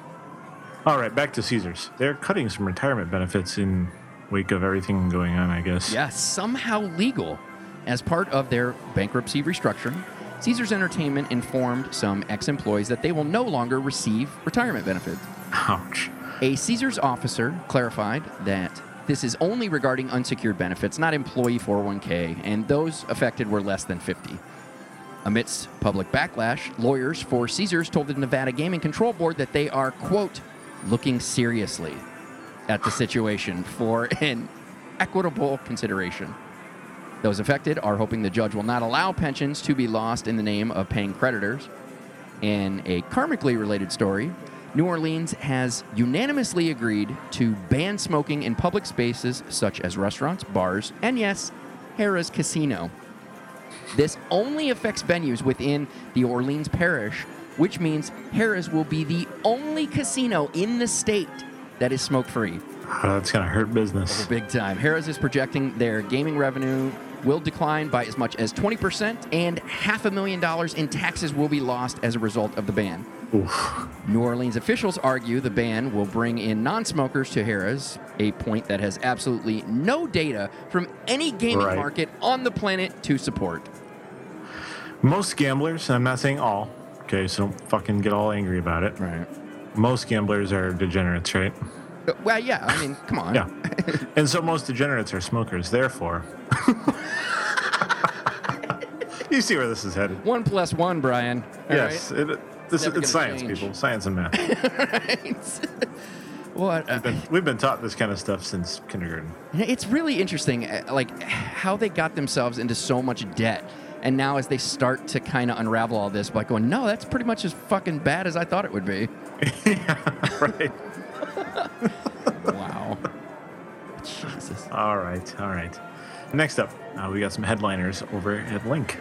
[0.88, 1.90] All right, back to Caesars.
[1.98, 3.88] They're cutting some retirement benefits in
[4.30, 5.92] wake of everything going on, I guess.
[5.92, 7.38] Yeah, somehow legal.
[7.86, 10.02] As part of their bankruptcy restructuring,
[10.42, 15.20] Caesars Entertainment informed some ex employees that they will no longer receive retirement benefits.
[15.52, 16.10] Ouch.
[16.40, 22.66] A Caesars officer clarified that this is only regarding unsecured benefits, not employee 401k, and
[22.66, 24.36] those affected were less than 50.
[25.24, 29.92] Amidst public backlash, lawyers for Caesars told the Nevada Gaming Control Board that they are,
[29.92, 30.40] quote,
[30.88, 31.94] looking seriously
[32.66, 34.48] at the situation for an
[34.98, 36.34] equitable consideration.
[37.22, 40.42] Those affected are hoping the judge will not allow pensions to be lost in the
[40.42, 41.68] name of paying creditors.
[42.42, 44.32] In a karmically related story,
[44.74, 50.92] New Orleans has unanimously agreed to ban smoking in public spaces such as restaurants, bars,
[51.00, 51.52] and yes,
[51.96, 52.90] Harrah's Casino.
[53.96, 57.22] This only affects venues within the Orleans Parish,
[57.56, 61.28] which means Harrah's will be the only casino in the state
[61.78, 62.58] that is smoke free.
[62.88, 64.26] Uh, that's going to hurt business.
[64.26, 64.76] Big time.
[64.76, 66.90] Harrah's is projecting their gaming revenue
[67.24, 71.48] will decline by as much as 20%, and half a million dollars in taxes will
[71.48, 73.04] be lost as a result of the ban.
[73.34, 73.88] Oof.
[74.06, 78.66] New Orleans officials argue the ban will bring in non smokers to Harrah's, a point
[78.66, 81.76] that has absolutely no data from any gaming Right.
[81.78, 83.62] market on the planet to support.
[85.00, 86.68] Most gamblers, I'm not saying all,
[87.02, 88.98] okay, so don't fucking get all angry about it.
[89.00, 89.26] Right.
[89.76, 91.54] Most gamblers are degenerates, right?
[92.24, 93.34] Well, yeah, I mean, come on.
[93.34, 93.48] Yeah.
[94.16, 95.70] and so most degenerates are smokers.
[95.70, 96.24] Therefore,
[99.30, 100.24] you see where this is headed.
[100.24, 101.42] One plus one, Bryan.
[101.70, 102.30] All yes, right?
[102.30, 103.60] it, this is it's gonna science, change.
[103.60, 103.74] people.
[103.74, 104.38] Science and math.
[104.78, 105.60] Right?
[106.54, 106.86] What?
[106.90, 109.32] We've been, we've been taught this kind of stuff since kindergarten.
[109.54, 113.64] It's really interesting, uh, like how they got themselves into so much debt,
[114.02, 117.06] and now as they start to kind of unravel all this, by going, no, that's
[117.06, 119.08] pretty much as fucking bad as I thought it would be.
[120.40, 120.70] right.
[122.44, 122.98] Wow.
[124.02, 124.68] Jesus.
[124.70, 125.40] All right.
[125.40, 125.78] All right.
[126.34, 128.96] Next up, uh, we got some headliners over at Linq.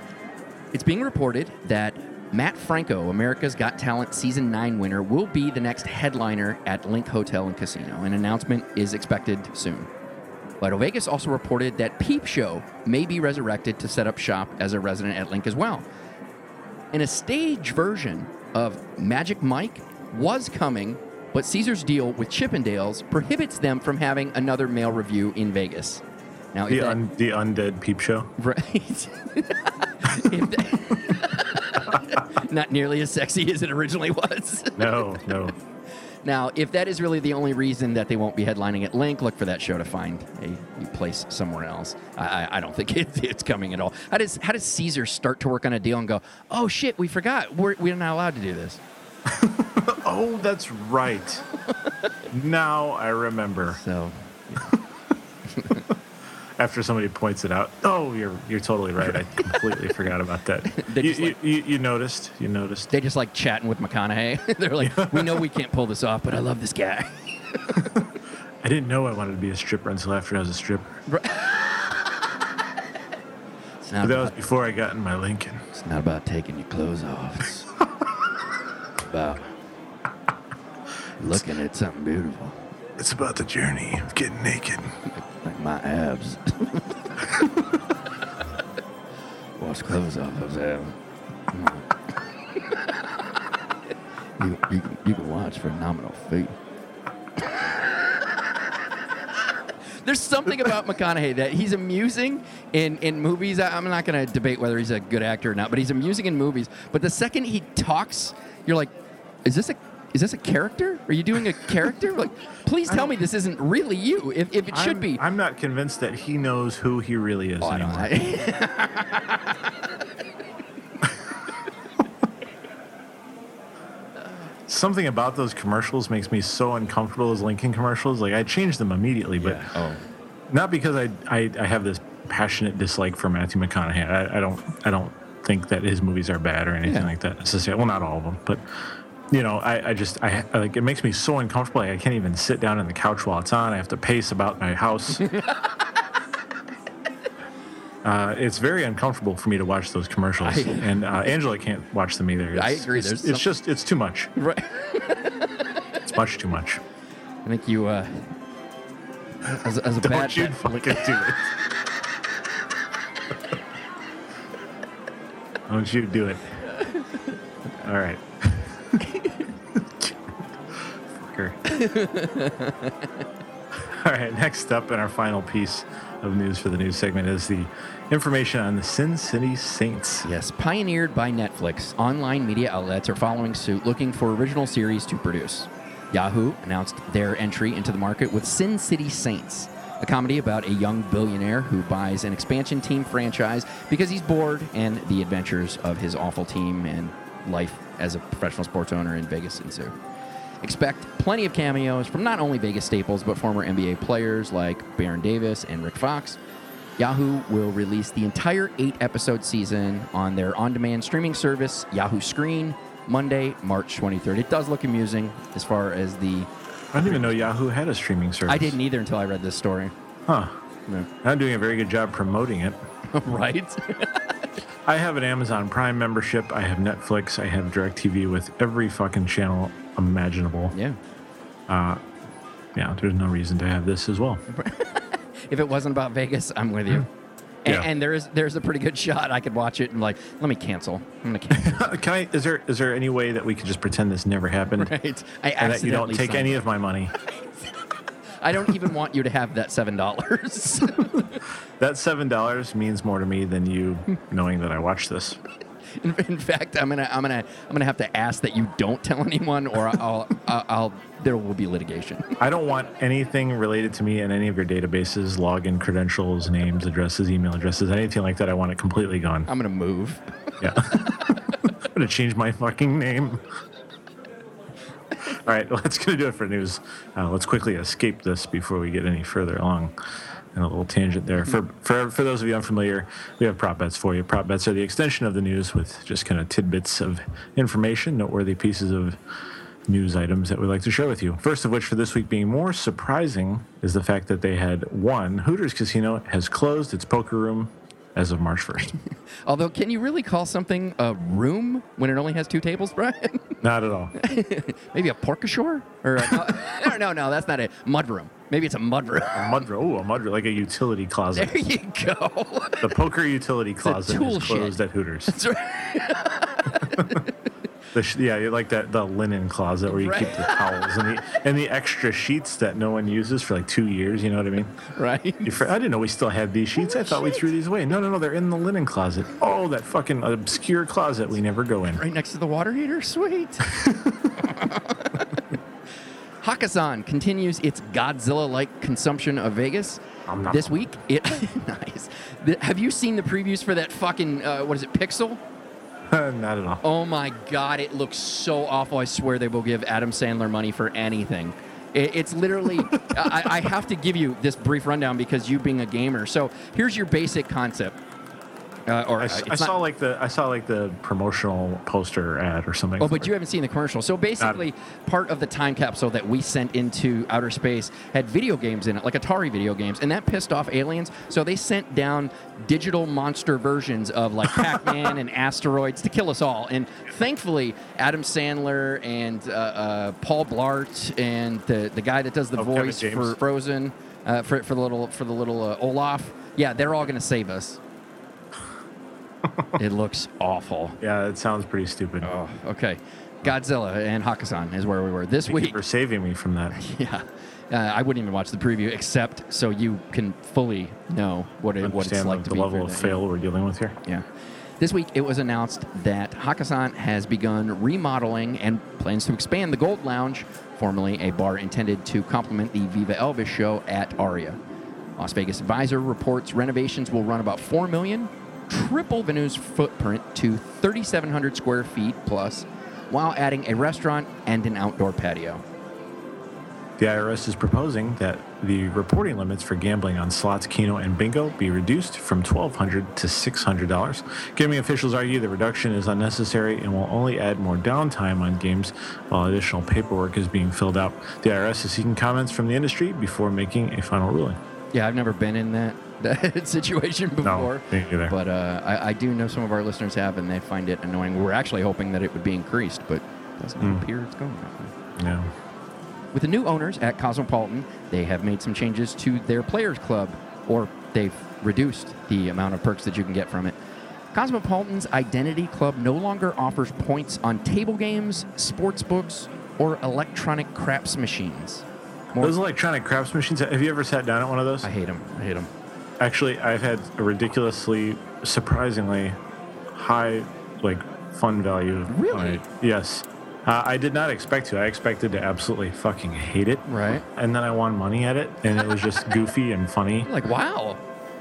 [0.74, 1.96] It's being reported that
[2.34, 7.08] Matt Franco, America's Got Talent Season 9 winner, will be the next headliner at Linq
[7.08, 8.04] Hotel and Casino.
[8.04, 9.88] An announcement is expected soon.
[10.62, 14.74] Vital Vegas also reported that Peep Show may be resurrected to set up shop as
[14.74, 15.82] a resident at Linq as well.
[16.94, 19.82] And a stage version of Magic Mike
[20.16, 20.98] was coming,
[21.34, 26.02] but Caesar's deal with Chippendales prohibits them from having another male revue in Vegas.
[26.54, 28.28] Now, The, that- un, the undead peep show.
[28.40, 29.10] Right.
[30.24, 30.82] That-
[32.52, 34.64] Not nearly as sexy as it originally was.
[34.78, 35.50] No, no.
[36.24, 39.22] Now, if that is really the only reason that they won't be headlining at Linq,
[39.22, 41.96] look for that show to find a, place somewhere else.
[42.18, 43.94] I, I, I don't think it, it's coming at all.
[44.12, 46.98] How does how does Caesar start to work on a deal and go, oh shit,
[47.00, 48.80] we forgot, we're, we're not allowed to do this?
[50.14, 51.42] Oh, that's right.
[52.44, 53.78] now I remember.
[53.84, 54.12] So
[56.60, 57.72] After somebody points it out.
[57.84, 59.16] Oh, you're you're totally right.
[59.16, 60.66] I completely forgot about that.
[60.96, 62.32] You, just you, like- you, you noticed?
[62.40, 62.90] You noticed?
[62.92, 64.58] they just like chatting with McConaughey.
[64.58, 67.10] They're like, we know we can't pull this off, but I love this guy.
[68.64, 70.86] I didn't know I wanted to be a stripper until after I was a stripper.
[71.08, 71.24] But
[73.92, 75.60] that was before I got in my Lincoln.
[75.70, 77.68] it's not about taking your clothes off.
[79.12, 79.40] It's about
[81.22, 82.50] looking at something beautiful.
[82.98, 84.80] It's about the journey of getting naked.
[85.46, 86.38] like my abs.
[89.60, 90.88] Wash clothes off those abs.
[94.40, 96.48] you, you, can- you can watch for a nominal fee.
[100.06, 103.60] There's something about McConaughey that he's amusing in, in movies.
[103.60, 105.92] I- I'm not going to debate whether he's a good actor or not, but he's
[105.92, 106.70] amusing in movies.
[106.94, 108.34] But the second he talks,
[108.66, 108.88] you're like,
[109.46, 109.76] is this a
[110.14, 111.00] is this a character?
[111.08, 112.12] Are you doing a character?
[112.12, 112.32] Like,
[112.66, 114.32] please tell me this isn't really you.
[114.36, 117.54] If, if it should I'm, be, I'm not convinced that he knows who he really
[117.54, 119.56] is Oh, I anymore.
[124.68, 128.22] Something about those commercials makes me so uncomfortable as Lincoln commercials.
[128.22, 129.96] Like I changed them immediately, but Oh.
[130.54, 132.00] not because I, I I have this
[132.30, 134.08] passionate dislike for Matthew McConaughey.
[134.10, 135.12] I, I don't I don't
[135.44, 137.08] think that his movies are bad or anything Yeah.
[137.08, 137.80] like that necessarily.
[137.80, 138.60] Well, not all of them, but
[139.32, 141.82] you know, I, I just I I- like it makes me so uncomfortable.
[141.82, 143.74] Like, I can't even sit down on the couch while it's on.
[143.74, 145.20] I have to pace about my house.
[148.04, 151.84] Uh, it's very uncomfortable for me to watch those commercials, I- and uh, Angela can't
[151.94, 152.58] watch them either.
[152.60, 152.98] I agree.
[152.98, 154.28] It's, it's some- just it's too much.
[154.36, 154.58] Right.
[155.94, 156.80] It's much too much.
[157.46, 158.08] I think you, uh,
[159.66, 161.36] as, as a Don't bad, you fucking do it.
[165.70, 166.38] Don't you do it.
[167.86, 168.18] All right.
[171.42, 171.54] Fucker.
[174.06, 175.86] All right, next up in our final piece
[176.22, 177.66] of news for the news segment is the
[178.10, 180.26] information on the Sin City Saints.
[180.28, 185.18] Yes, pioneered by Netflix, online media outlets are following suit looking for original series to
[185.18, 185.68] produce.
[186.14, 189.70] Yahoo announced their entry into the market with Sin City Saints,
[190.02, 194.62] a comedy about a young billionaire who buys an expansion team franchise because he's bored
[194.74, 197.10] and the adventures of his awful team and
[197.48, 199.92] life as a professional sports owner in Vegas ensue.
[200.64, 205.22] Expect plenty of cameos from not only Vegas staples, but former NBA players like Baron
[205.22, 206.38] Davis and Rick Fox.
[206.98, 212.20] Yahoo will release the entire eight episode season on their on demand streaming service, Yahoo
[212.20, 212.76] Screen,
[213.08, 214.38] Monday, March 23rd.
[214.38, 216.46] It does look amusing as far as the.
[216.90, 218.54] I didn't even know Yahoo had a streaming service.
[218.54, 219.90] I didn't either until I read this story.
[220.28, 220.48] Huh.
[221.24, 222.74] I'm doing a very good job promoting it.
[223.26, 223.66] right?
[224.92, 226.52] I have an Amazon Prime membership.
[226.52, 227.40] I have Netflix.
[227.42, 230.70] I have DirecTV with every fucking channel imaginable.
[230.76, 230.92] yeah.
[231.70, 231.98] Uh,
[232.76, 234.38] yeah, there's no reason to have this as well.
[235.50, 237.06] If it wasn't about Vegas, I'm with you.
[237.66, 237.82] And, Yeah.
[237.84, 240.50] and there is there's a pretty good shot I could watch it and like, let
[240.50, 241.00] me cancel.
[241.24, 241.98] I'm gonna cancel.
[241.98, 242.30] Can I?
[242.34, 244.90] Is there is there any way that we could just pretend this never happened?
[244.90, 245.24] right.
[245.44, 247.10] I And that you don't take any of my money.
[248.42, 250.82] I don't even want you to have that seven dollars.
[251.80, 253.98] That seven dollars means more to me than you
[254.30, 255.36] knowing that I watched this.
[256.04, 259.04] in, in fact, I'm gonna I'm gonna I'm gonna have to ask that you don't
[259.04, 262.24] tell anyone, or I'll I'll, I'll there will be litigation.
[262.40, 266.86] I don't want anything related to me in any of your databases, login credentials, names,
[266.86, 268.48] addresses, email addresses, anything like that.
[268.48, 269.46] I want it completely gone.
[269.50, 270.22] I'm gonna move.
[270.62, 270.74] Yeah.
[271.64, 273.40] I'm gonna change my fucking name.
[275.48, 276.80] All right, well, that's gonna do it for news.
[277.18, 279.94] Uh, let's quickly escape this before we get any further along.
[280.54, 281.46] And a little tangent there.
[281.46, 283.08] For, for for those of you unfamiliar,
[283.40, 284.22] we have prop bets for you.
[284.22, 287.22] Prop bets are the extension of the news with just kind of tidbits of
[287.56, 289.16] information, noteworthy pieces of
[289.88, 291.38] news items that we'd like to share with you.
[291.40, 294.92] First of which, for this week being more surprising, is the fact that they had
[294.92, 297.70] one Hooters Casino has closed its poker room
[298.16, 298.96] as of March 1st.
[299.48, 303.40] Although, can you really call something a room when it only has two tables, Brian?
[303.62, 304.10] Not at all.
[304.94, 305.82] Maybe a porkashore?
[306.04, 308.30] Or a, no, no, no, that's not a mud room.
[308.50, 309.22] Maybe it's a mud room.
[309.24, 311.50] A mud oh, a mud like a utility closet.
[311.50, 312.28] There you go.
[312.82, 314.88] The poker utility closet is closed shed.
[314.88, 315.26] at Hooters.
[315.26, 317.34] That's right.
[317.94, 321.24] The sh- yeah, like that the linen closet where you keep the towels and the
[321.44, 324.24] and the extra sheets that no one uses for like two years.
[324.24, 324.66] You know what I mean?
[324.98, 325.22] right.
[325.26, 326.96] I didn't know we still had these sheets.
[326.96, 327.84] I thought we threw these away.
[327.86, 329.26] No, no, no, they're in the linen closet.
[329.42, 331.98] Oh, that fucking obscure closet we never go in.
[331.98, 333.02] Right next to the water heater?
[333.02, 333.50] Sweet.
[336.44, 340.00] Hakkasan continues its Godzilla like consumption of Vegas.
[340.28, 341.24] I'm not- This week, it
[341.68, 342.10] nice.
[342.46, 345.38] The- have you seen the previews for that fucking uh, what is it, Pixel?
[346.42, 346.80] Not at all.
[346.84, 348.98] Oh my god, it looks so awful.
[348.98, 351.54] I swear they will give Adam Sandler money for anything.
[351.94, 352.80] It, it's literally,
[353.16, 356.26] I, I have to give you this brief rundown because you being a gamer.
[356.26, 357.98] So here's your basic concept.
[358.88, 362.40] Uh, or I, uh, s- it's saw like the I saw like the promotional poster
[362.40, 363.02] ad or something.
[363.02, 364.02] Oh, but you haven't seen the commercial.
[364.02, 364.74] So basically,
[365.06, 368.98] part of the time capsule that we sent into outer space had video games in
[368.98, 371.12] it, like Atari video games, and that pissed off aliens.
[371.30, 372.32] So they sent down
[372.68, 376.68] digital monster versions of like Pac-Man and asteroids to kill us all.
[376.72, 382.50] And thankfully, Adam Sandler and uh, uh, Paul Blart and the the guy that does
[382.50, 383.92] the Oh, voice for Frozen,
[384.26, 386.32] uh, for for the little for the little uh, Olaf.
[386.56, 387.80] Yeah, they're all gonna save us.
[389.80, 390.92] it looks awful.
[391.02, 392.24] Yeah, it sounds pretty stupid.
[392.24, 392.98] Oh, okay.
[393.44, 395.74] Godzilla and Hakkasan is where we were this Thank you week.
[395.74, 396.74] for saving me from that.
[397.00, 397.24] Yeah,
[397.72, 401.92] uh, I wouldn't even watch the preview except so you can fully know what it
[401.92, 403.92] what it's like the, to the be level of fail we're dealing with here.
[404.08, 404.24] Yeah.
[404.80, 409.78] This week it was announced that Hakkasan has begun remodeling and plans to expand the
[409.78, 410.44] Gold Lounge,
[410.78, 414.58] formerly a bar intended to complement the Viva Elvis show at Aria.
[415.18, 418.28] Las Vegas Advisor reports renovations will run about 4 million,
[418.72, 422.64] triple Venue's footprint to 3,700 square feet plus,
[423.10, 425.62] while adding a restaurant and an outdoor patio.
[427.02, 431.50] The IRS is proposing that the reporting limits for gambling on slots, keno, and bingo
[431.50, 434.56] be reduced from 1,200 to $600.
[434.56, 438.92] Gaming officials argue the reduction is unnecessary and will only add more downtime on games
[439.30, 441.12] while additional paperwork is being filled out.
[441.42, 444.58] The IRS is seeking comments from the industry before making a final ruling.
[444.94, 447.82] Yeah, I've never been in that that situation before.
[447.92, 448.28] me either.
[448.30, 451.00] But uh, I, I do know some of our listeners have, and they find it
[451.04, 451.44] annoying.
[451.44, 454.02] We're actually hoping that it would be increased, but it doesn't Mm.
[454.04, 455.30] appear it's going that way.
[455.32, 455.44] Yeah.
[456.34, 460.30] With the new owners at Cosmopolitan, they have made some changes to their players club,
[460.68, 461.34] or they've
[461.64, 463.74] reduced the amount of perks that you can get from it.
[464.34, 471.18] Cosmopolitan's Identity Club no longer offers points on table games, sports books, or electronic craps
[471.18, 471.84] machines.
[472.36, 474.84] More- Those electronic craps machines, have you ever sat down at one of those?
[474.86, 475.22] I hate them.
[475.40, 475.68] I hate them.
[476.20, 479.32] Actually, I've had a ridiculously, surprisingly
[479.94, 480.44] high,
[480.84, 481.00] like,
[481.34, 482.06] fun value.
[482.18, 482.60] Really?
[482.82, 483.24] Yes.
[483.66, 484.80] Uh, I did not expect to.
[484.80, 486.80] I expected to absolutely fucking hate it.
[486.88, 487.22] Right.
[487.38, 490.26] And then I won money at it, and it was just goofy and funny.
[490.30, 490.98] Like, wow.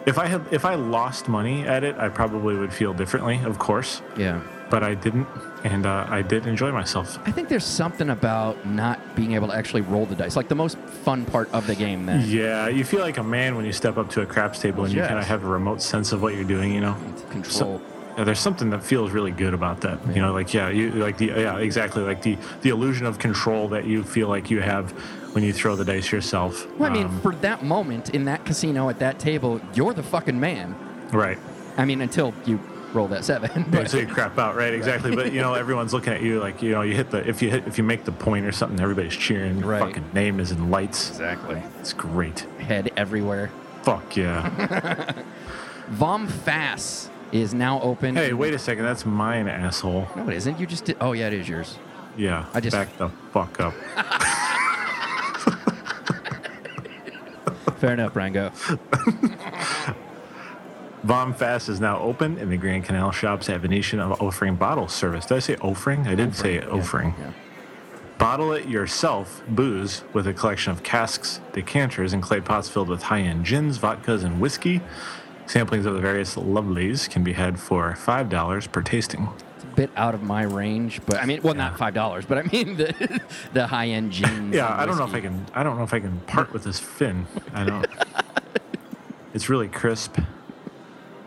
[0.06, 3.58] If I had, if I lost money at it, I probably would feel differently, of
[3.58, 4.00] course.
[4.16, 4.40] Yeah.
[4.70, 5.26] But I didn't,
[5.64, 7.18] and uh, I did enjoy myself.
[7.26, 10.54] I think there's something about not being able to actually roll the dice, like the
[10.54, 12.06] most fun part of the game.
[12.06, 14.84] Then, Yeah, you feel like a man when you step up to a craps table
[14.84, 16.72] and you kind of have a remote sense of what you're doing.
[16.72, 16.96] You know.
[17.30, 17.82] control.
[18.16, 19.98] Yeah, there's something that feels really good about that.
[20.14, 23.68] You know, like yeah, you like the yeah, exactly like the the illusion of control
[23.68, 24.92] that you feel like you have
[25.34, 26.66] when you throw the dice yourself.
[26.78, 30.02] well, I mean, Um, for that moment in that casino at that table, you're the
[30.02, 30.74] fucking man.
[31.12, 31.38] right.
[31.76, 32.58] I mean, until you
[32.92, 33.50] roll that seven.
[33.56, 34.72] Yeah, but- so you crap out, right?
[34.74, 35.14] Exactly.
[35.14, 37.50] But you know, everyone's looking at you like you know, you hit the if you
[37.50, 39.58] hit if you make the point or something, everybody's cheering.
[39.60, 39.80] Your Right.
[39.80, 41.10] fucking name is in lights.
[41.10, 41.62] Exactly.
[41.80, 42.40] It's great.
[42.58, 43.50] Head everywhere.
[43.82, 45.12] Fuck yeah.
[45.88, 48.14] Vom Fass is now open.
[48.16, 48.84] hey, wait a second.
[48.84, 50.06] That's mine, asshole.
[50.16, 50.58] No, it isn't.
[50.60, 50.96] You just did.
[51.00, 51.78] Oh, yeah, it is yours.
[52.16, 52.46] Yeah.
[52.52, 53.72] I just- back the fuck up.
[57.78, 58.52] Fair enough, Rango.
[61.02, 64.86] Vom Fass is now open in the Grand Canal shops at Venetian of offering bottle
[64.86, 65.26] service.
[65.26, 66.06] Did I say offering?
[66.06, 67.14] I did say offering.
[67.18, 67.32] Yeah.
[68.18, 73.04] Bottle it yourself booze with a collection of casks, decanters, and clay pots filled with
[73.04, 74.82] high end gins, vodkas, and whiskey.
[75.46, 79.26] Samplings of the various lovelies can be had for $5 per tasting.
[79.56, 82.36] It's a bit out of my range, but I mean, well, not five dollars, but
[82.38, 83.20] I mean the
[83.54, 84.52] the high end gin.
[84.60, 85.46] Yeah, I don't know if I can.
[85.54, 87.26] I don't know if I can part with this fin.
[87.54, 87.86] I don't.
[89.34, 90.18] it's really crisp.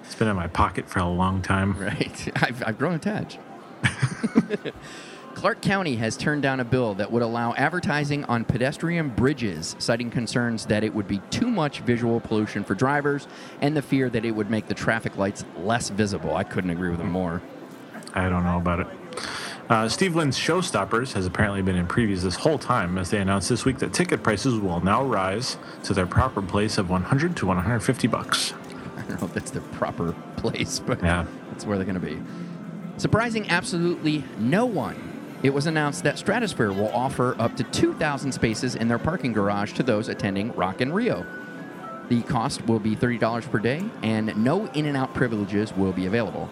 [0.04, 1.76] It's been in my pocket for a long time.
[1.84, 2.32] Right.
[2.42, 3.40] I've, I've grown attached.
[5.34, 10.10] Clark County has turned down a bill that would allow advertising on pedestrian bridges, citing
[10.12, 13.28] concerns that it would be too much visual pollution for drivers
[13.60, 16.36] and the fear that it would make the traffic lights less visible.
[16.36, 17.42] I couldn't agree with them more.
[18.14, 18.88] I don't know about it.
[19.70, 23.50] Uh, Steve Wynn's Showstoppers has apparently been in previews this whole time as they announced
[23.50, 27.48] this week that ticket prices will now rise to their proper place of 100 to
[27.48, 28.54] 150 bucks.
[29.06, 31.26] I don't know if that's the proper place, but Yeah.
[31.52, 32.20] that's where they're going to be.
[32.98, 34.96] Surprising absolutely no one.
[35.44, 39.74] It was announced that Stratosphere will offer up to 2,000 spaces in their parking garage
[39.74, 41.26] to those attending Rock in Rio.
[42.10, 46.06] The cost will be $30 per day, and no in and out privileges will be
[46.06, 46.50] available.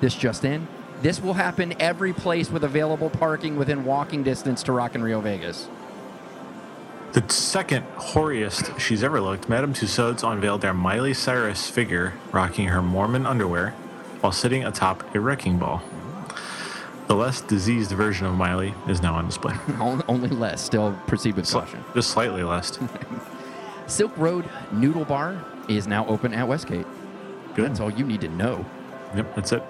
[0.00, 0.66] This just in.
[1.00, 5.20] This will happen every place with available parking within walking distance to Rock in Rio
[5.20, 5.68] Vegas.
[7.12, 12.82] The second hoariest she's ever looked, Madame Tussauds unveiled their Miley Cyrus figure rocking her
[12.82, 13.70] Mormon underwear
[14.20, 15.82] while sitting atop a wrecking ball.
[17.06, 19.54] The less diseased version of Miley is now on display.
[19.80, 20.60] Only less.
[20.62, 21.84] Still proceed with Sli- caution.
[21.94, 22.78] Just slightly less.
[23.86, 26.86] Silk Road Noodle Bar is now open at Westgate.
[27.54, 27.70] Good.
[27.70, 28.66] That's all you need to know.
[29.16, 29.62] Yep, that's it.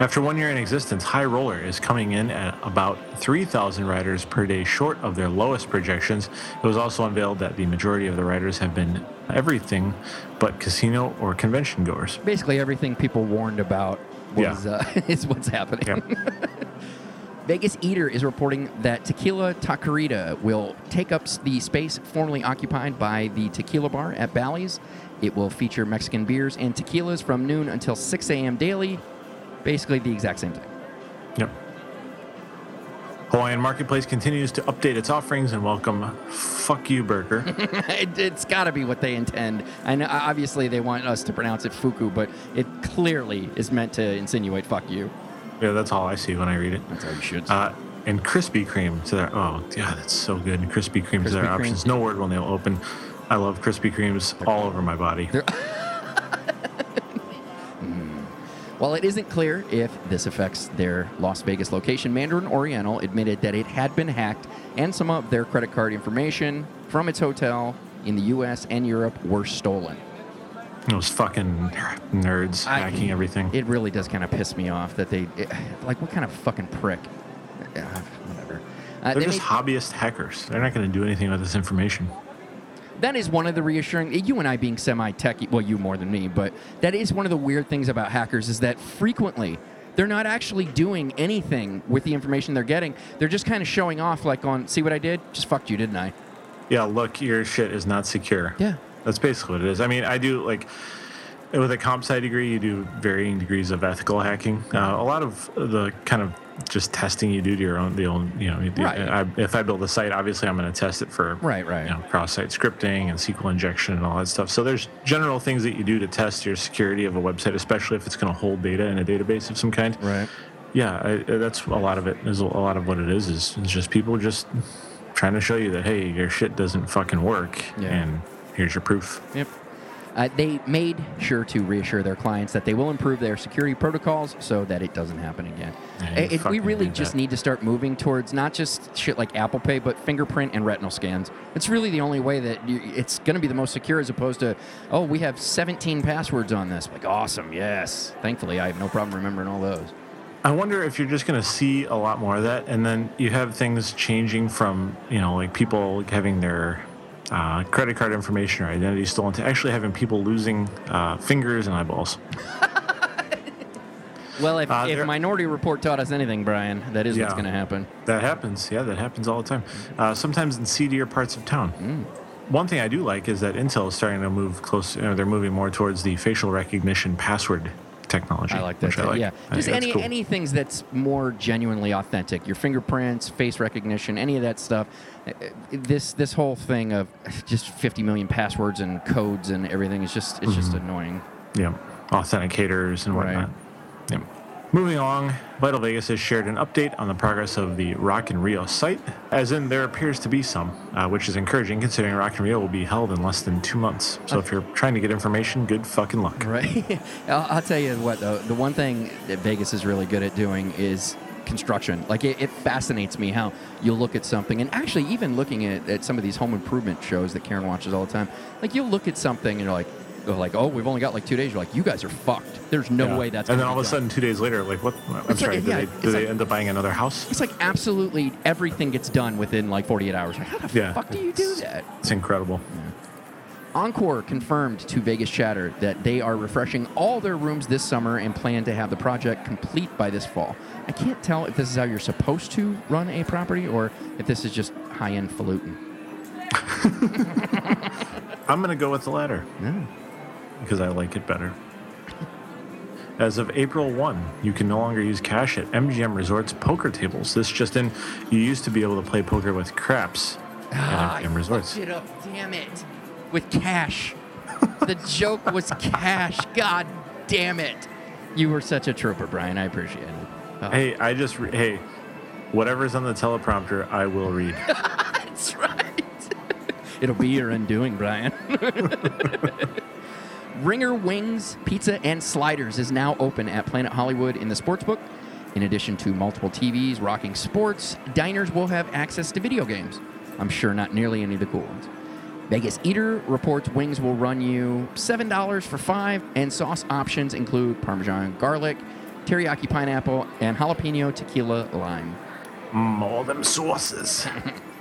[0.00, 4.44] After one year in existence, High Roller is coming in at about 3,000 riders per
[4.44, 6.28] day short of their lowest projections.
[6.62, 9.94] It was also unveiled that the majority of the riders have been everything
[10.40, 12.18] but casino or convention goers.
[12.24, 14.00] Basically, everything people warned about
[14.34, 15.86] was, uh, is what's happening.
[15.86, 16.48] Yep.
[17.46, 23.28] Vegas Eater is reporting that Tequila Taquerita will take up the space formerly occupied by
[23.34, 24.80] the Tequila Bar at Bally's.
[25.22, 28.56] It will feature Mexican beers and tequilas from noon until 6 a.m.
[28.56, 28.98] daily.
[29.64, 30.64] Basically, the exact same thing.
[31.38, 31.50] Yep.
[33.30, 37.42] Hawaiian Marketplace continues to update its offerings and welcome Fuck You Burger.
[37.88, 39.64] it, it's got to be what they intend.
[39.84, 43.94] I know, obviously, they want us to pronounce it Fuku, but it clearly is meant
[43.94, 45.10] to insinuate "fuck you."
[45.60, 46.88] yeah, that's all I see when I read it.
[46.88, 47.50] That's how you should.
[47.50, 47.72] Uh,
[48.06, 50.60] and Krispy Kreme to their oh yeah, that's so good.
[50.60, 51.60] And Krispy Kreme to their Krispy Kreme.
[51.60, 51.86] options.
[51.86, 52.78] No word when they'll open.
[53.30, 55.30] I love Krispy Kremes all over my body.
[58.84, 63.54] While it isn't clear if this affects their Las Vegas location, Mandarin Oriental admitted that
[63.54, 67.74] it had been hacked and some of their credit card information from its hotel
[68.04, 68.66] in the U.S.
[68.68, 69.96] and Europe were stolen.
[70.86, 71.70] Those fucking
[72.12, 73.48] nerds I- hacking everything.
[73.54, 75.50] It really does kind of piss me off that they, it-
[75.84, 77.00] like, what kind of fucking prick?
[77.74, 78.60] Uh, whatever.
[79.02, 80.44] Uh, They're they just made- hobbyist hackers.
[80.44, 82.06] They're not going to do anything with this information.
[83.04, 84.14] That is one of the reassuring.
[84.24, 87.30] You and I being semi-techy, well, you more than me, but that is one of
[87.30, 89.58] the weird things about hackers is that frequently
[89.94, 92.94] they're not actually doing anything with the information they're getting.
[93.18, 95.20] They're just kind of showing off, like on, see what I did?
[95.34, 96.14] Just fucked you, didn't I?
[96.70, 98.56] Yeah, look, your shit is not secure.
[98.58, 98.76] Yeah.
[99.04, 99.82] That's basically what it is.
[99.82, 100.66] I mean, I do like
[101.52, 104.64] with a comp sci degree, you do varying degrees of ethical hacking.
[104.72, 106.32] Uh, a lot of the kind of
[106.68, 109.00] just testing you do to your own, the own, you know, Right.
[109.08, 111.84] I, if I build a site, obviously I'm going to test it for Right, right.
[111.84, 114.50] you know, cross-site scripting and SQL injection and all that stuff.
[114.50, 117.96] So there's general things that you do to test your security of a website, especially
[117.96, 119.96] if it's going to hold data in a database of some kind.
[120.02, 120.28] Right.
[120.74, 122.16] Yeah, I, that's a lot of it.
[122.24, 123.28] Is a lot of what it is.
[123.28, 124.46] Is, is just people just
[125.14, 127.90] trying to show you that hey, your shit doesn't fucking work, Yeah.
[127.90, 128.22] and
[128.54, 129.20] here's your proof.
[129.34, 129.46] Yep.
[130.14, 134.36] Uh, they made sure to reassure their clients that they will improve their security protocols
[134.38, 135.72] so that it doesn't happen again.
[136.16, 137.16] It- it- we really just that.
[137.18, 140.90] need to start moving towards not just shit like Apple Pay, but fingerprint and retinal
[140.90, 141.30] scans.
[141.54, 144.08] It's really the only way that you, it's going to be the most secure as
[144.08, 144.54] opposed to,
[144.90, 146.88] oh, we have 17 passwords on this.
[146.92, 148.12] Like, awesome, yes.
[148.22, 149.92] Thankfully, I have no problem remembering all those.
[150.44, 153.08] I wonder if you're just going to see a lot more of that, and then
[153.16, 156.82] you have things changing from you know like people having their
[157.34, 161.74] uh, credit card information or identity stolen to actually having people losing uh, fingers and
[161.74, 162.18] eyeballs.
[164.40, 167.52] Well, if, Uh, if Minority Report taught us anything, Brian, that is what's going to
[167.52, 167.86] happen.
[168.06, 168.68] That happens.
[168.68, 169.62] Yeah, that happens all the time.
[169.96, 171.72] Uh, sometimes in seedier parts of town.
[171.74, 172.50] Mm.
[172.50, 174.96] One thing I do like is that Intel is starting to move close.
[174.96, 177.70] You know, they're moving more towards the facial recognition password
[178.20, 178.54] technology.
[178.54, 178.86] I like that.
[178.88, 179.16] which too.
[179.18, 180.02] Yeah, I just any cool.
[180.02, 182.46] any things that's more genuinely authentic.
[182.46, 184.86] Your fingerprints, face recognition, any of that stuff.
[185.26, 187.08] Uh, uh, This this whole thing of
[187.46, 190.88] just 50 million passwords and codes and everything is just it's just Mm-hmm.
[190.88, 191.22] annoying.
[191.56, 191.74] Yeah,
[192.10, 193.26] authenticators and Right.
[193.36, 193.50] whatnot.
[194.10, 194.18] Yeah.
[194.74, 198.42] Moving along, Vital Vegas has shared an update on the progress of the Rock in
[198.42, 199.00] Rio site,
[199.30, 202.58] as in there appears to be some, uh, which is encouraging considering Rock in Rio
[202.58, 204.18] will be held in less than two months.
[204.26, 206.44] So if you're trying to get information, good fucking luck.
[206.44, 207.00] Right.
[207.28, 208.38] I'll, I'll tell you what though.
[208.38, 211.16] The one thing that Vegas is really good at doing is
[211.46, 212.04] construction.
[212.08, 215.88] Like it, it fascinates me how you'll look at something, and actually even looking at,
[215.88, 218.28] at some of these home improvement shows that Karen watches all the time.
[218.60, 219.86] Like you'll look at something and you're like,
[220.26, 221.52] like, oh, we've only got like two days.
[221.52, 222.70] You're like, you guys are fucked.
[222.70, 223.18] There's no Yeah.
[223.18, 223.48] way that's.
[223.50, 224.94] And then all of a sudden, two days later, like, what?
[225.08, 227.30] I'm It's sorry, like- did yeah, they, did they like- end up buying another house?
[227.30, 230.38] It's like absolutely everything gets done within like 48 hours.
[230.38, 230.92] Like, how the Yeah.
[230.92, 231.84] fuck do you do that?
[232.00, 232.60] It's incredible.
[233.74, 238.32] Encore confirmed to Vegas Chatter that they are refreshing all their rooms this summer and
[238.32, 240.54] plan to have the project complete by this fall.
[240.86, 244.26] I can't tell if this is how you're supposed to run a property or if
[244.26, 245.76] this is just high end falutin.
[248.48, 249.44] I'm going to go with the latter
[250.62, 251.52] because I like it better.
[253.18, 257.32] As of April 1, you can no longer use cash at MGM Resorts poker tables.
[257.32, 257.92] This just in,
[258.30, 260.36] you used to be able to play poker with craps
[260.72, 261.76] Ah, at MGM Resorts.
[261.76, 262.84] It up, damn it.
[263.30, 264.14] With cash.
[264.80, 266.38] the joke was cash.
[266.54, 266.88] God
[267.28, 267.86] damn it.
[268.34, 269.58] You were such a trooper, Brian.
[269.58, 270.10] I appreciate it.
[270.62, 271.76] Oh, Hey, I just, re- hey,
[272.50, 274.56] whatever's on the teleprompter, I will read.
[274.66, 276.02] That's right.
[277.00, 278.32] It'll be your undoing, Brian.
[280.62, 285.00] Ringer Wings Pizza and Sliders is now open at Planet Hollywood in the Sportsbook.
[285.56, 290.00] In addition to multiple TVs rocking sports, diners will have access to video games.
[290.38, 291.88] I'm sure not nearly any of the cool ones.
[292.50, 298.36] Vegas Eater reports wings will run you $7 for five, and sauce options include Parmesan
[298.38, 298.76] garlic,
[299.26, 302.16] teriyaki pineapple, and jalapeno tequila lime.
[302.70, 304.28] Mm, all them sauces.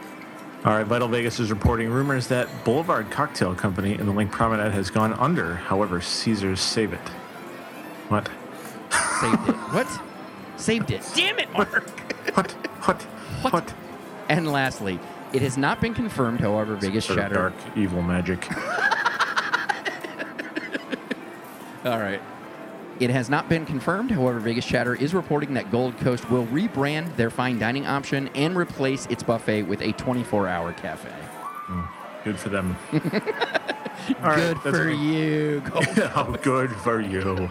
[0.65, 4.71] All right, Vital Vegas is reporting rumors that Boulevard Cocktail Company in the Linq Promenade
[4.71, 5.55] has gone under.
[5.55, 7.01] However, Caesars save it.
[8.07, 8.29] What?
[9.19, 9.55] Saved it.
[9.73, 10.01] What?
[10.55, 11.05] Saved it.
[11.15, 11.89] Damn it, Mark.
[12.35, 12.51] What?
[12.85, 13.01] What?
[13.51, 13.73] What?
[14.29, 14.99] And lastly,
[15.33, 17.35] it has not been confirmed, however, Vegas Sort of Chatter.
[17.35, 18.47] dark, evil magic.
[21.85, 22.21] All right.
[22.99, 27.15] It has not been confirmed, however, Vegas Chatter is reporting that Gold Coast will rebrand
[27.15, 31.09] their fine dining option and replace its buffet with a 24 hour cafe.
[31.09, 31.81] Hmm.
[32.23, 32.77] Good for them.
[34.21, 35.61] Right, Good for you.
[35.61, 37.49] Gold oh, good for you.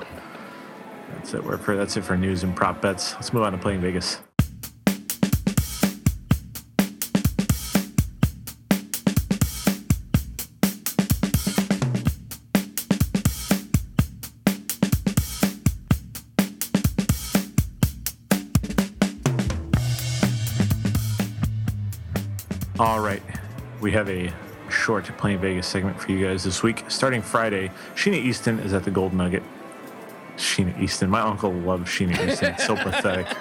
[1.08, 1.42] That's it.
[1.42, 3.14] We're for, that's it for news and prop bets.
[3.14, 4.18] Let's move on to playing Vegas.
[22.82, 23.22] All right.
[23.80, 24.32] We have a
[24.68, 26.82] short Playing Vegas segment for you guys this week.
[26.88, 29.44] Starting Friday, Sheena Easton is at the Gold Nugget.
[30.36, 31.08] Sheena Easton.
[31.08, 32.58] My uncle loves Sheena Easton.
[32.58, 33.26] So pathetic.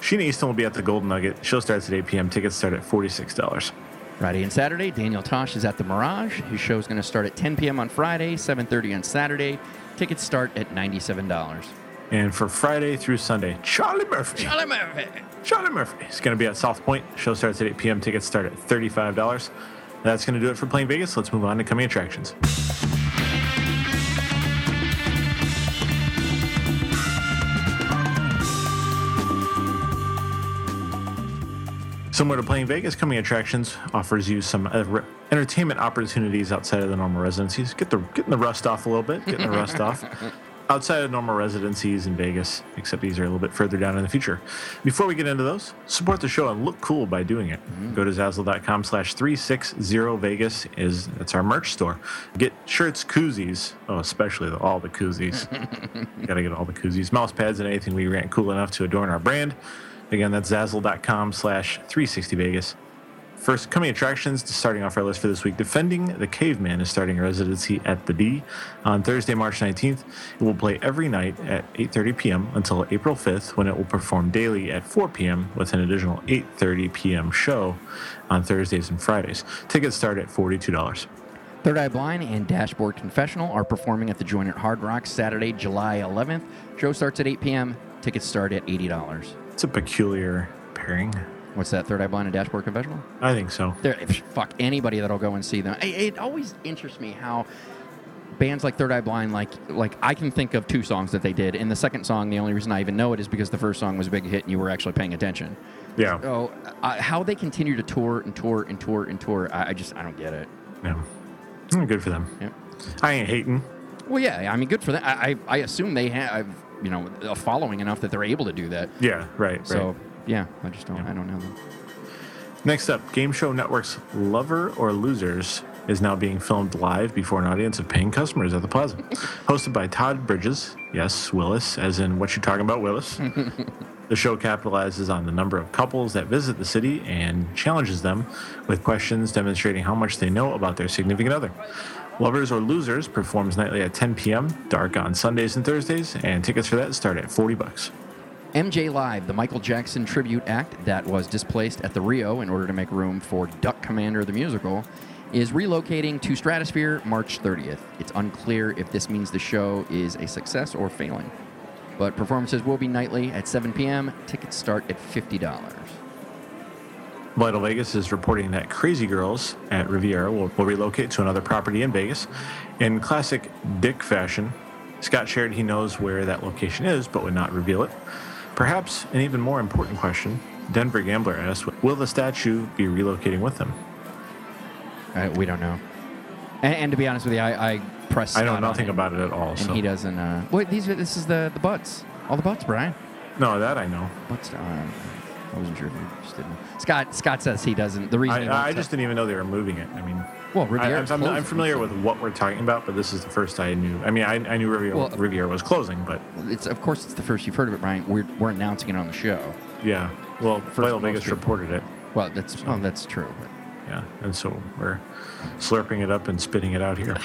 [0.00, 1.44] Sheena Easton will be at the Gold Nugget.
[1.44, 2.30] Show starts at 8 p.m.
[2.30, 3.70] Tickets start at $46.
[4.18, 6.40] Friday and Saturday, Daniel Tosh is at the Mirage.
[6.44, 7.78] His show is going to start at 10 p.m.
[7.78, 9.58] on Friday, 7:30 on Saturday.
[9.98, 11.66] Tickets start at $97.
[12.10, 14.44] And for Friday through Sunday, Charlie Murphy.
[14.44, 15.06] Charlie Murphy.
[15.42, 17.04] Charlie Murphy is going to be at South Point.
[17.16, 18.00] Show starts at 8 p.m.
[18.00, 19.50] Tickets start at $35.
[20.02, 21.16] That's going to do it for Playing Vegas.
[21.16, 22.34] Let's move on to coming attractions.
[32.14, 35.02] Similar to Playing Vegas, Coming Attractions offers you some uh,
[35.32, 37.74] entertainment opportunities outside of the normal residencies.
[37.74, 40.04] Get the getting the rust off a little bit, getting the rust off.
[40.70, 44.02] Outside of normal residencies in Vegas, except these are a little bit further down in
[44.02, 44.40] the future.
[44.82, 47.60] Before we get into those, support the show and look cool by doing it.
[47.60, 47.94] Mm-hmm.
[47.94, 52.00] Go to Zazzle.com slash 360 Vegas is that's our merch store.
[52.38, 55.46] Get shirts, koozies, oh, especially the, all the koozies.
[55.94, 58.84] you gotta get all the koozies, mouse pads, and anything we rent cool enough to
[58.84, 59.54] adorn our brand.
[60.10, 62.74] Again, that's Zazzle.com slash 360 Vegas.
[63.44, 67.18] First, coming attractions, starting off our list for this week, Defending the Caveman is starting
[67.18, 68.42] a residency at the D
[68.86, 70.02] on Thursday, March 19th.
[70.40, 72.48] It will play every night at 8.30 p.m.
[72.54, 75.50] until April 5th, when it will perform daily at 4 p.m.
[75.54, 77.30] with an additional 8.30 p.m.
[77.30, 77.76] show
[78.30, 79.44] on Thursdays and Fridays.
[79.68, 81.06] Tickets start at $42.
[81.64, 85.52] Third Eye Blind and Dashboard Confessional are performing at the Joint at Hard Rock Saturday,
[85.52, 86.46] July 11th.
[86.78, 87.76] Show starts at 8 p.m.
[88.00, 89.34] Tickets start at $80.
[89.52, 91.12] It's a peculiar pairing.
[91.54, 91.86] What's that?
[91.86, 92.98] Third Eye Blind and Dashboard Confessional?
[93.20, 93.74] I think so.
[93.82, 93.94] They're,
[94.30, 95.76] fuck anybody that'll go and see them.
[95.80, 97.46] It, it always interests me how
[98.38, 101.32] bands like Third Eye Blind, like like I can think of two songs that they
[101.32, 101.54] did.
[101.54, 103.78] And the second song, the only reason I even know it is because the first
[103.80, 105.56] song was a big hit and you were actually paying attention.
[105.96, 106.20] Yeah.
[106.20, 106.52] So
[106.82, 109.94] uh, how they continue to tour and tour and tour and tour, I, I just
[109.94, 110.48] I don't get it.
[110.82, 111.00] Yeah.
[111.68, 112.36] Mm, Good for them.
[112.40, 112.50] Yeah.
[113.02, 113.62] I ain't hating.
[114.08, 115.02] Well, yeah, I mean, good for them.
[115.04, 116.46] I I, I assume they have
[116.82, 118.90] you know a following enough that they're able to do that.
[119.00, 119.66] Yeah, right.
[119.66, 119.96] So right.
[120.26, 121.56] Yeah, I just don't I don't know them.
[122.64, 127.46] Next up, Game Show Network's Lover or Losers is now being filmed live before an
[127.46, 128.96] audience of paying customers at the Plaza.
[129.46, 133.16] Hosted by Todd Bridges, yes, Willis, as in what you talking about, Willis.
[134.08, 138.26] the show capitalizes on the number of couples that visit the city and challenges them
[138.66, 141.52] with questions demonstrating how much they know about their significant other.
[142.20, 146.68] Lovers or Losers performs nightly at 10 p.m., dark on Sundays and Thursdays, and tickets
[146.68, 147.90] for that start at 40 bucks.
[148.54, 152.68] MJ Live, the Michael Jackson tribute act that was displaced at the Rio in order
[152.68, 154.84] to make room for Duck Commander the musical,
[155.32, 157.80] is relocating to Stratosphere March 30th.
[157.98, 161.28] It's unclear if this means the show is a success or failing.
[161.98, 164.12] But performances will be nightly at 7 p.m.
[164.28, 165.72] Tickets start at $50.
[167.34, 171.82] Vital Vegas is reporting that Crazy Girls at Riviera will, will relocate to another property
[171.82, 172.28] in Vegas.
[172.78, 173.50] In classic
[173.80, 174.52] Dick fashion,
[175.00, 177.90] Scott shared he knows where that location is, but would not reveal it.
[178.54, 180.40] Perhaps an even more important question
[180.72, 183.72] Denver Gambler asked Will the statue be relocating with them?
[185.14, 185.78] Uh, we don't know.
[186.62, 187.78] And, and to be honest with you, I, I
[188.10, 188.36] pressed.
[188.36, 189.50] I know nothing about it at all.
[189.50, 189.72] and So.
[189.74, 190.18] he doesn't.
[190.18, 192.94] Uh, wait, these are this is the the butts, all the butts, Brian.
[193.38, 194.08] No, that I know.
[194.28, 194.52] Butts.
[194.52, 194.86] Uh,
[195.54, 196.56] I wasn't sure if you just didn't.
[196.78, 198.10] Scott Scott says he doesn't.
[198.10, 199.88] The reason I, I just didn't even know they were moving it.
[199.90, 200.24] I mean,
[200.54, 203.30] Well, I, Riviera's I'm, I'm, familiar with what we're talking about, but this is the
[203.30, 204.00] first I knew.
[204.04, 207.14] I mean, I, I knew Riviera, Well- Riviera was closing, but It's of course it's
[207.14, 208.06] the first you've heard of it, Brian.
[208.06, 209.52] We're we're announcing it on the show.
[209.82, 210.10] yeah.
[210.40, 211.82] Well, Vital Vegas reported it.
[212.14, 213.32] Well, that's oh, that's true.
[213.40, 213.48] But
[213.88, 215.00] Yeah, and so we're
[215.58, 217.16] slurping it up and spitting it out here.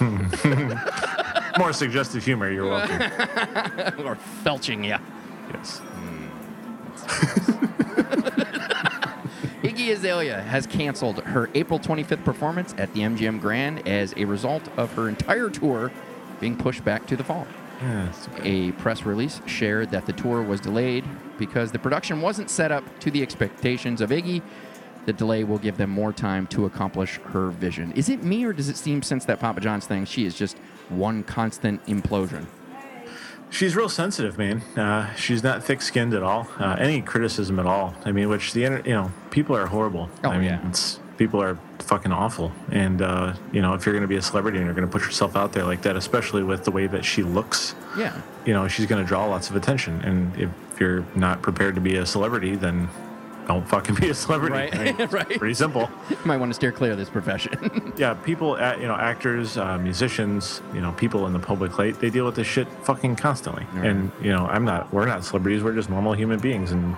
[1.58, 3.02] More suggestive humor, you're welcome.
[4.06, 5.00] or felching, yeah.
[5.52, 5.78] Yes.
[5.78, 6.26] Hmm.
[9.80, 14.62] Iggy Azalea has canceled her April 25th performance at the MGM Grand as a result
[14.76, 15.90] of her entire tour
[16.38, 17.46] being pushed back to the fall.
[17.80, 18.12] Yeah.
[18.42, 21.04] A press release shared that the tour was delayed
[21.38, 24.42] because the production wasn't set up to the expectations of Iggy.
[25.06, 27.92] The delay will give them more time to accomplish her vision.
[27.92, 30.58] Is it me, or does it seem since that Papa John's thing, she is just
[30.90, 32.44] one constant implosion?
[33.50, 34.60] She's real sensitive, man.
[34.76, 36.48] Uh, she's not thick-skinned at all.
[36.58, 37.94] Uh, any criticism at all.
[38.04, 40.08] I mean, which the you know people are horrible.
[40.24, 40.68] Oh, I mean, yeah.
[40.68, 42.52] it's people are fucking awful.
[42.70, 44.92] And uh, you know, if you're going to be a celebrity and you're going to
[44.92, 48.20] put yourself out there like that, especially with the way that she looks, Yeah.
[48.46, 50.00] you know, she's going to draw lots of attention.
[50.02, 52.88] And if you're not prepared to be a celebrity, then
[53.46, 54.54] don't fucking be a celebrity.
[54.54, 55.38] Right, I mean, right.
[55.38, 55.90] Pretty simple.
[56.08, 57.92] You might want to steer clear of this profession.
[57.96, 62.00] Yeah, people, uh, you know, actors, uh, musicians, you know, people in the public light,
[62.00, 63.66] they deal with this shit fucking constantly.
[63.74, 63.86] Right.
[63.90, 64.90] And you know, I'm not.
[64.92, 65.62] We're not celebrities.
[65.62, 66.96] We're just normal human beings, and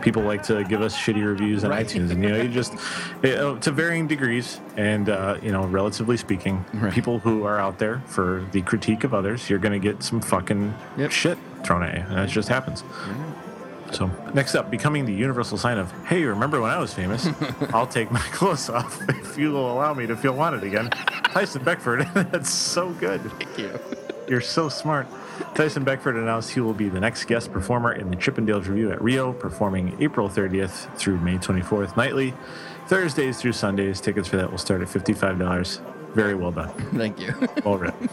[0.00, 1.86] people like to give us shitty reviews on Right.
[1.86, 2.72] iTunes, and you know, you just
[3.22, 6.92] you know, to varying degrees, and uh, you know, relatively speaking, Right.
[6.92, 10.20] people who are out there for the critique of others, you're going to get some
[10.20, 11.10] fucking Yep.
[11.12, 12.82] shit thrown at you, and it just happens.
[13.92, 17.28] So next up, becoming the universal sign of "Hey, remember when I was famous?
[17.74, 20.90] I'll take my clothes off if you will allow me to feel wanted again."
[21.24, 23.20] Tyson Beckford, that's so good.
[23.32, 23.80] Thank you.
[24.28, 25.06] You're so smart.
[25.54, 29.02] Tyson Beckford announced he will be the next guest performer in the Chippendales Revue at
[29.02, 32.34] Rio, performing April 30th through May 24th nightly,
[32.86, 34.00] Thursdays through Sundays.
[34.00, 35.80] Tickets for that will start at $55.
[36.14, 36.70] Very well done.
[36.94, 37.34] Thank you.
[37.64, 38.08] Well written.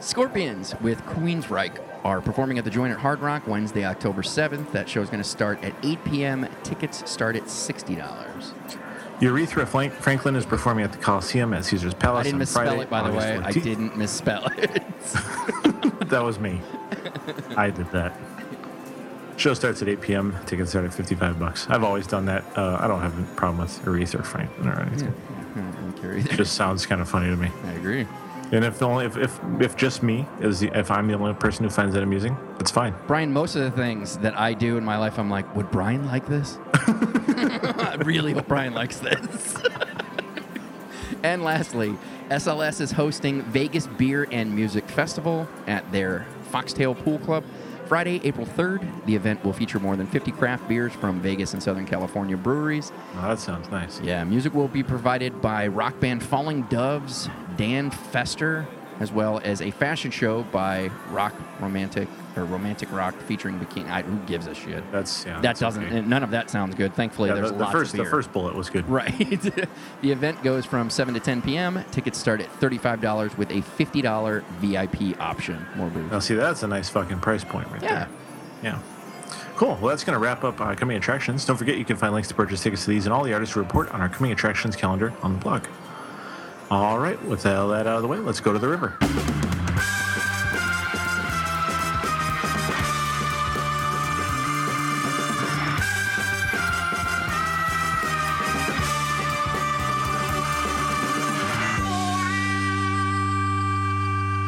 [0.00, 4.72] Scorpions with Queensryche are performing at the Joint at Hard Rock Wednesday, October 7th.
[4.72, 6.48] That show is going to start at 8 p.m.
[6.62, 8.52] Tickets start at $60.
[9.20, 12.64] Urethra Frank- Franklin is performing at the Coliseum at Caesar's Palace I didn't on misspell
[12.64, 13.38] Friday, it, by the way.
[13.38, 14.82] I didn't misspell it.
[16.08, 16.60] that was me.
[17.56, 18.16] I did that.
[19.36, 20.36] Show starts at 8 p.m.
[20.46, 21.66] Tickets start at 55 bucks.
[21.68, 22.44] I've always done that.
[22.56, 25.14] Uh, I don't have a problem with Urethra Franklin or anything.
[26.02, 27.50] It just sounds kind of funny to me.
[27.64, 28.06] I agree.
[28.50, 31.64] And if only if, if if just me is the, if I'm the only person
[31.64, 32.94] who finds that amusing, it's fine.
[33.06, 36.06] Brian, most of the things that I do in my life, I'm like, would Brian
[36.06, 36.58] like this?
[36.74, 39.56] I really hope Brian likes this.
[41.22, 41.96] and lastly,
[42.30, 47.44] SLS is hosting Vegas Beer and Music Festival at their Foxtail Pool Club.
[47.86, 51.62] Friday, April 3rd, the event will feature more than 50 craft beers from Vegas and
[51.62, 52.92] Southern California breweries.
[53.16, 53.98] Oh, that sounds nice.
[54.00, 58.66] Yeah, music will be provided by rock band Falling Doves, Dan Fester,
[59.00, 63.90] as well as a fashion show by Rock Romantic or Romantic Rock featuring bikini.
[63.90, 64.82] I, who gives a shit?
[64.92, 65.40] That's yeah.
[65.40, 65.84] that doesn't.
[65.84, 66.00] okay.
[66.00, 66.94] None of that sounds good.
[66.94, 68.88] Thankfully, Yeah, there's the, the lots first of the first bullet was good.
[68.88, 69.16] Right.
[69.18, 69.68] the
[70.02, 71.84] event goes from 7 to 10 p.m.
[71.90, 75.66] Tickets start at $35 with a $50 VIP option.
[75.76, 76.10] More booze.
[76.10, 78.06] Now see, that's a nice fucking price point right Yeah.
[78.06, 78.08] there.
[78.62, 78.78] Yeah.
[79.56, 79.76] Cool.
[79.80, 81.44] Well, that's going to wrap up uh, coming attractions.
[81.44, 83.54] Don't forget you can find links to purchase tickets to these and all the artists
[83.56, 85.64] who report on our coming attractions calendar on the blog.
[86.70, 87.22] All right.
[87.24, 88.96] With all that out of the way, let's go to the river.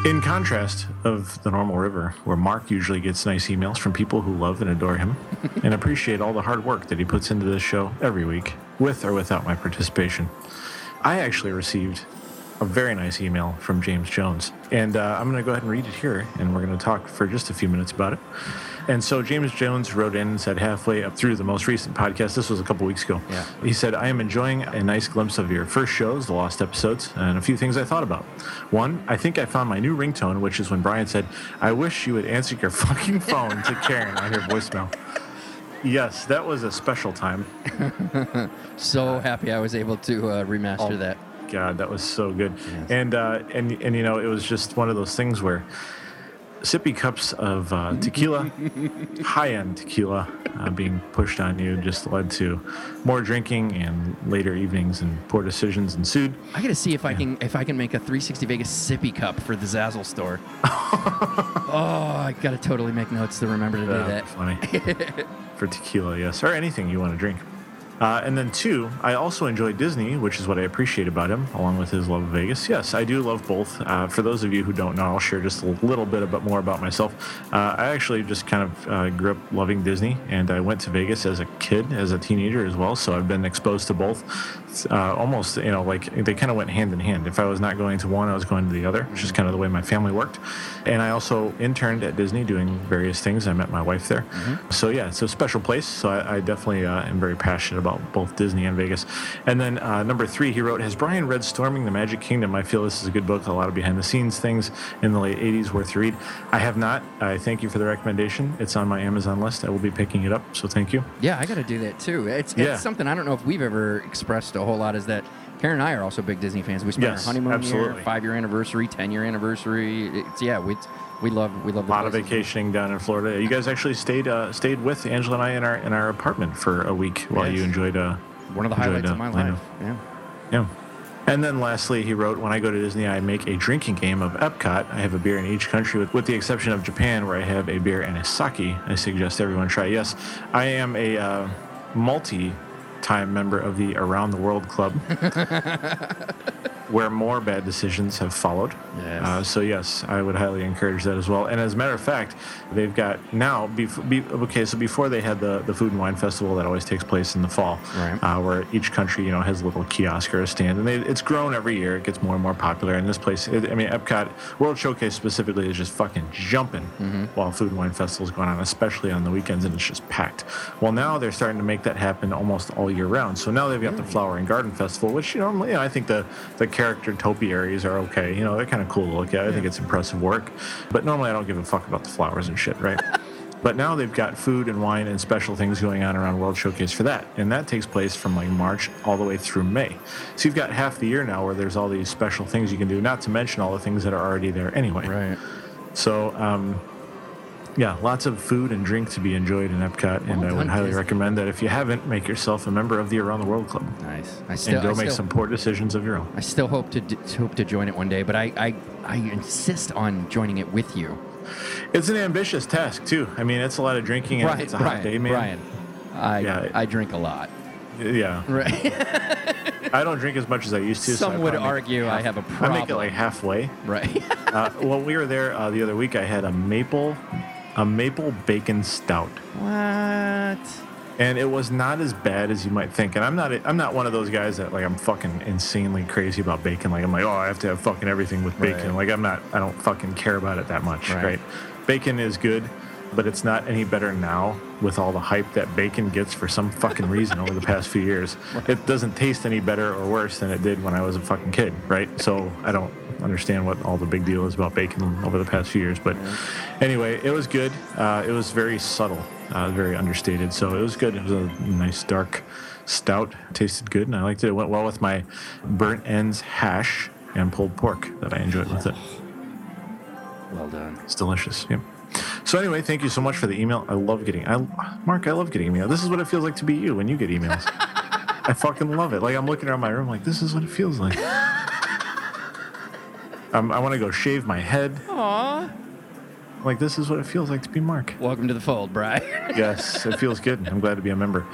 [0.03, 4.35] In contrast of the normal river, where Mark usually gets nice emails from people who
[4.35, 5.15] love and adore him
[5.63, 9.05] and appreciate all the hard work that he puts into this show every week, with
[9.05, 10.27] or without my participation,
[11.03, 12.05] I actually received
[12.61, 14.51] a very nice email from James Jones.
[14.69, 16.83] And uh, I'm going to go ahead and read it here, and we're going to
[16.83, 18.19] talk for just a few minutes about it.
[18.87, 22.35] And so James Jones wrote in and said, halfway up through the most recent podcast,
[22.35, 23.19] this was a couple weeks ago.
[23.29, 23.45] Yeah.
[23.63, 27.11] He said, I am enjoying a nice glimpse of your first shows, the lost episodes,
[27.15, 28.23] and a few things I thought about.
[28.71, 31.25] One, I think I found my new ringtone, which is when Brian said,
[31.61, 34.91] I wish you would answer your fucking phone to Karen on your voicemail.
[35.83, 37.45] Yes, that was a special time.
[38.77, 41.17] So happy I was able to uh, remaster Oh, that.
[41.51, 42.53] God, that was so good.
[42.57, 42.89] Yes.
[42.89, 45.63] And uh, and and you know, it was just one of those things where
[46.61, 48.51] sippy cups of uh, tequila,
[49.23, 50.27] high-end tequila,
[50.59, 52.59] uh, being pushed on you just led to
[53.03, 56.33] more drinking and later evenings and poor decisions ensued.
[56.55, 59.39] I gotta see if I can if I can make a 360 Vegas sippy cup
[59.41, 60.39] for the Zazzle store.
[60.63, 64.27] oh, I gotta totally make notes to remember to do that.
[64.27, 64.57] funny
[65.61, 67.37] for tequila, yes, or anything you want to drink.
[68.01, 71.45] Uh, and then two, I also enjoy Disney, which is what I appreciate about him,
[71.53, 72.67] along with his love of Vegas.
[72.67, 73.79] Yes, I do love both.
[73.79, 76.43] Uh, for those of you who don't know, I'll share just a little bit about
[76.43, 77.13] more about myself.
[77.53, 80.89] Uh, I actually just kind of uh, grew up loving Disney, and I went to
[80.89, 82.95] Vegas as a kid, as a teenager as well.
[82.95, 84.23] So I've been exposed to both.
[84.89, 87.27] Uh, almost, you know, like they kind of went hand in hand.
[87.27, 89.31] If I was not going to one, I was going to the other, which is
[89.31, 90.39] kind of the way my family worked.
[90.85, 93.47] And I also interned at Disney doing various things.
[93.47, 94.25] I met my wife there.
[94.71, 95.85] So yeah, it's a special place.
[95.85, 99.05] So I, I definitely uh, am very passionate about both Disney and Vegas.
[99.45, 102.53] And then uh, number three, he wrote, Has Brian read Storming the Magic Kingdom?
[102.55, 104.71] I feel this is a good book, a lot of behind the scenes things
[105.01, 106.15] in the late 80s worth to read.
[106.51, 107.03] I have not.
[107.19, 108.53] I thank you for the recommendation.
[108.59, 109.65] It's on my Amazon list.
[109.65, 110.55] I will be picking it up.
[110.55, 111.03] So thank you.
[111.21, 112.27] Yeah, I gotta do that too.
[112.27, 112.75] It's, Yeah.
[112.77, 114.95] something I don't know if we've ever expressed a whole lot.
[114.95, 115.23] Is that
[115.59, 116.83] Karen and I are also big Disney fans.
[116.83, 117.93] We spent Yes, our honeymoon absolutely.
[117.95, 120.07] year, five year anniversary, ten year anniversary.
[120.07, 120.75] It's yeah, we
[121.21, 123.41] we love we love A lot of vacationing down in Florida.
[123.41, 126.55] You guys actually stayed uh, stayed with Angela and I in our in our apartment
[126.57, 127.57] for a week while Yes.
[127.57, 128.15] you enjoyed uh,
[128.53, 129.59] One of the highlights uh, of my life.
[129.79, 129.97] Yeah.
[130.51, 130.65] Yeah.
[131.27, 134.23] And then lastly, he wrote, When I go to Disney, I make a drinking game
[134.23, 134.89] of Epcot.
[134.91, 137.43] I have a beer in each country, with, with the exception of Japan, where I
[137.43, 138.75] have a beer and a sake.
[138.87, 139.85] I suggest everyone try.
[139.85, 140.15] Yes,
[140.51, 141.47] I am a uh,
[141.93, 142.53] multi
[143.03, 144.93] time member of the Around the World Club,
[146.91, 148.73] where more bad decisions have followed.
[148.97, 149.23] Yes.
[149.23, 151.45] Uh, so yes, I would highly encourage that as well.
[151.45, 152.35] And as a matter of fact,
[152.73, 153.67] they've got now.
[153.67, 156.83] Bef- be, okay, so before they had the the food and wine festival that always
[156.85, 158.19] takes place in the fall, Right.
[158.21, 160.95] uh, where each country you know has a little kiosk or a stand, and they,
[160.97, 161.95] it's grown every year.
[161.97, 162.95] It gets more and more popular.
[162.95, 164.29] And this place, it, I mean, Epcot
[164.59, 166.83] World Showcase specifically is just fucking jumping
[167.35, 170.07] while food and wine festival is going on, especially on the weekends, and it's just
[170.09, 170.43] packed.
[170.81, 173.37] Well, now they're starting to make that happen almost all year round.
[173.37, 175.81] So now they've got the Flower and Garden Festival, which you know, normally, you know,
[175.81, 176.25] I think the
[176.57, 178.35] the character topiaries are okay.
[178.35, 179.45] You know, they're kind of cool to look at.
[179.45, 180.51] I think it's impressive work,
[180.89, 182.99] but normally I don't give a fuck about the flowers and shit, right?
[183.63, 186.91] But now they've got food and wine and special things going on around World Showcase
[186.91, 187.27] for that.
[187.37, 189.95] And that takes place from like March all the way through May.
[190.35, 192.87] So you've got half the year now where there's all these special things you can
[192.87, 195.05] do, not to mention all the things that are already there anyway.
[195.07, 195.37] Right.
[195.93, 196.81] So, um,
[197.77, 200.29] yeah, lots of food and drink to be enjoyed in Epcot.
[200.29, 203.19] and I would highly recommend that if you haven't, make yourself a member of the
[203.19, 203.85] Around the World Club.
[204.01, 204.41] Nice.
[204.49, 206.31] I still, and go I make still- some poor decisions of your own.
[206.35, 209.15] I still hope to d- hope to join it one day, but I, I I
[209.15, 211.17] insist on joining it with you.
[211.93, 213.27] It's an ambitious task, too.
[213.37, 215.31] I mean, it's a lot of drinking and Brian, it's a Brian, hot day, man.
[215.33, 215.59] Brian,
[216.13, 216.69] I Yeah.
[216.73, 217.49] I drink a lot.
[217.99, 218.43] Yeah.
[218.47, 218.93] Right.
[219.93, 221.11] I don't drink as much as I used to.
[221.11, 222.71] so Some would probably make argue I a problem.
[222.71, 223.69] I make it like halfway.
[223.85, 224.23] right.
[224.53, 226.15] uh, well, we were there uh, the other week.
[226.15, 227.17] I had a maple,
[227.75, 230.57] a maple bacon stout, what?
[231.19, 233.15] and it was not as bad as you might think.
[233.15, 236.41] And I'm not, I'm not one of those guys that like I'm fucking insanely crazy
[236.41, 236.91] about bacon.
[236.91, 238.87] Like I'm like, oh, I have to have fucking everything with bacon.
[238.95, 239.07] Right.
[239.07, 241.23] Like I'm not, I don't fucking care about it that much, Right.
[241.23, 241.39] right?
[241.87, 242.63] Bacon is good,
[243.13, 246.71] but it's not any better now with all the hype that bacon gets for some
[246.71, 248.37] fucking reason over the past few years.
[248.67, 251.51] It doesn't taste any better or worse than it did when I was a fucking
[251.51, 252.09] kid, right?
[252.21, 255.69] So I don't understand what all the big deal is about bacon over the past
[255.69, 255.99] few years.
[255.99, 256.17] But
[256.79, 257.71] anyway, it was good.
[257.95, 260.53] Uh, it was very subtle, uh, very understated.
[260.53, 261.15] So it was good.
[261.15, 262.43] It was a nice dark
[262.85, 263.33] stout.
[263.53, 264.47] tasted good, and I liked it.
[264.47, 265.23] It went well with my
[265.63, 268.95] burnt ends hash and pulled pork that I enjoyed with it.
[270.51, 270.99] Well done.
[271.03, 271.65] It's delicious.
[271.69, 271.79] Yep.
[272.43, 273.85] So anyway, thank you so much for the email.
[273.87, 274.47] I love getting.
[274.47, 274.57] I,
[275.05, 275.87] Mark, I love getting email.
[275.87, 277.63] This is what it feels like to be you when you get emails.
[278.43, 279.21] I fucking love it.
[279.21, 281.17] Like I'm looking around my room, like this is what it feels like.
[283.53, 284.99] um, I want to go shave my head.
[285.09, 285.71] Aw.
[286.65, 288.13] Like this is what it feels like to be Mark.
[288.19, 289.21] Welcome to the fold, Brian.
[289.55, 290.65] Yes, it feels good.
[290.67, 291.45] I'm glad to be a member.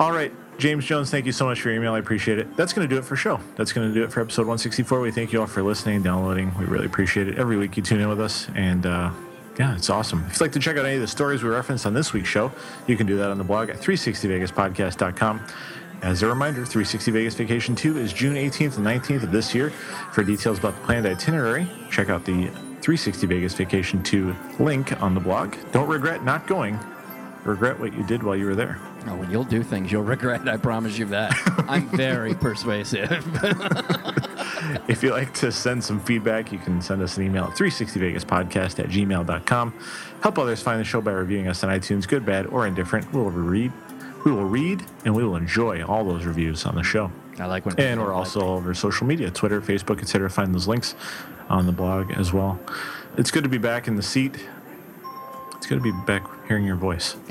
[0.00, 1.94] All right, James Jones, thank you so much for your email.
[1.94, 2.56] I appreciate it.
[2.56, 3.38] That's going to do it for show.
[3.54, 5.00] That's going to do it for episode 164.
[5.00, 6.52] We thank you all for listening, downloading.
[6.58, 7.38] We really appreciate it.
[7.38, 9.10] Every week you tune in with us, and uh,
[9.58, 10.24] yeah, it's awesome.
[10.26, 12.28] If you'd like to check out any of the stories we referenced on this week's
[12.28, 12.52] show,
[12.86, 15.46] you can do that on the blog at 360vegaspodcast.com.
[16.02, 19.70] As a reminder, 360 Vegas Vacation 2 is June 18th and 19th of this year.
[20.12, 22.48] For details about the planned itinerary, check out the
[22.82, 25.56] 360 Vegas Vacation 2 link on the blog.
[25.72, 26.78] Don't regret not going.
[27.46, 28.78] Regret what you did while you were there.
[29.06, 30.48] Oh, when you'll do things you'll regret.
[30.48, 31.32] I promise you that.
[31.68, 33.10] I'm very persuasive.
[34.88, 38.78] If you'd like to send some feedback, you can send us an email at 360vegaspodcast
[38.78, 39.74] at gmail.com.
[40.22, 43.12] Help others find the show by reviewing us on iTunes, good, bad, or indifferent.
[43.12, 43.72] We will read,
[44.24, 47.10] we will read, and we will enjoy all those reviews on the show.
[47.38, 47.78] I like when.
[47.78, 50.30] And we're like also over social media, Twitter, Facebook, etc.
[50.30, 50.94] Find those links
[51.48, 52.58] on the blog as well.
[53.16, 54.46] It's good to be back in the seat.
[55.66, 57.16] It's good to be back hearing your voice.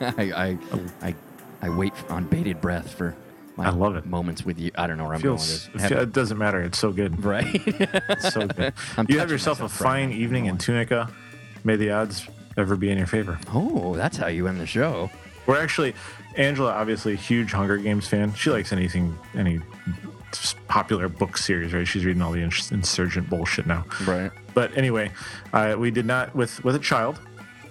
[0.00, 0.58] I, I,
[1.02, 1.14] I,
[1.62, 3.14] I wait on bated breath for
[3.54, 4.04] my I love it.
[4.04, 4.72] moments with you.
[4.74, 5.92] I don't know where I'm going Feels, with this.
[5.92, 6.60] it doesn't matter.
[6.62, 7.24] It's so good.
[7.24, 7.46] Right?
[7.48, 8.74] It's so good.
[8.96, 11.12] I'm you have yourself a myself right fine evening in Tunica.
[11.62, 12.26] May the odds
[12.56, 13.38] ever be in your favor.
[13.54, 15.08] oh, that's how you end the show.
[15.46, 15.94] We're actually,
[16.34, 18.34] Angela, obviously a huge Hunger Games fan.
[18.34, 19.60] She likes anything, any
[20.66, 21.86] popular book series, right?
[21.86, 23.84] She's reading all the insurgent bullshit now.
[24.04, 24.32] Right.
[24.54, 25.12] But anyway,
[25.52, 27.20] uh, we did not with with a child,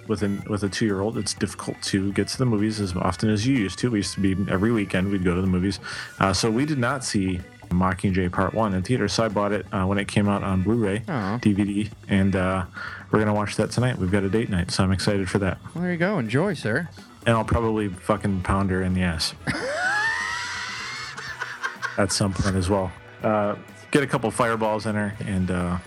[0.07, 1.17] with an with a two year old.
[1.17, 3.91] It's difficult to get to the movies as often as you used to.
[3.91, 5.79] We used to be every weekend we'd go to the movies.
[6.19, 9.13] Uh, so we did not see Mockingjay Part One in theaters.
[9.13, 11.39] So I bought it uh, when it came out on Blu-ray, Aw.
[11.39, 12.65] DVD, and uh,
[13.11, 13.97] we're gonna watch that tonight.
[13.97, 15.57] We've got a date night, so I'm excited for that.
[15.73, 16.19] Well, there you go.
[16.19, 16.89] Enjoy, sir.
[17.25, 19.33] And I'll probably fucking pound her in the ass
[21.97, 22.91] at some point as well.
[23.23, 23.55] Uh,
[23.91, 25.77] get a couple fireballs in her, and uh,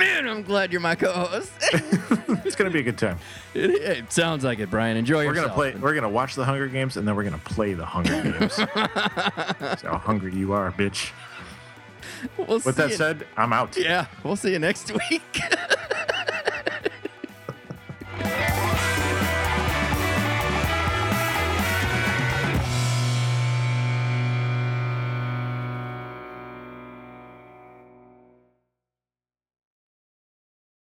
[0.00, 1.52] Man, I'm glad you're my co-host.
[1.62, 3.18] it's gonna be a good time.
[3.54, 4.96] it, it sounds like it, Brian.
[4.96, 5.48] Enjoy We're yourself.
[5.56, 5.74] gonna play.
[5.80, 8.56] We're gonna watch the Hunger Games, and then we're gonna play the Hunger Games.
[8.56, 11.10] That's how hungry you are, bitch.
[12.38, 13.76] We'll With that you- said, I'm out.
[13.76, 15.40] yeah, we'll see you next week.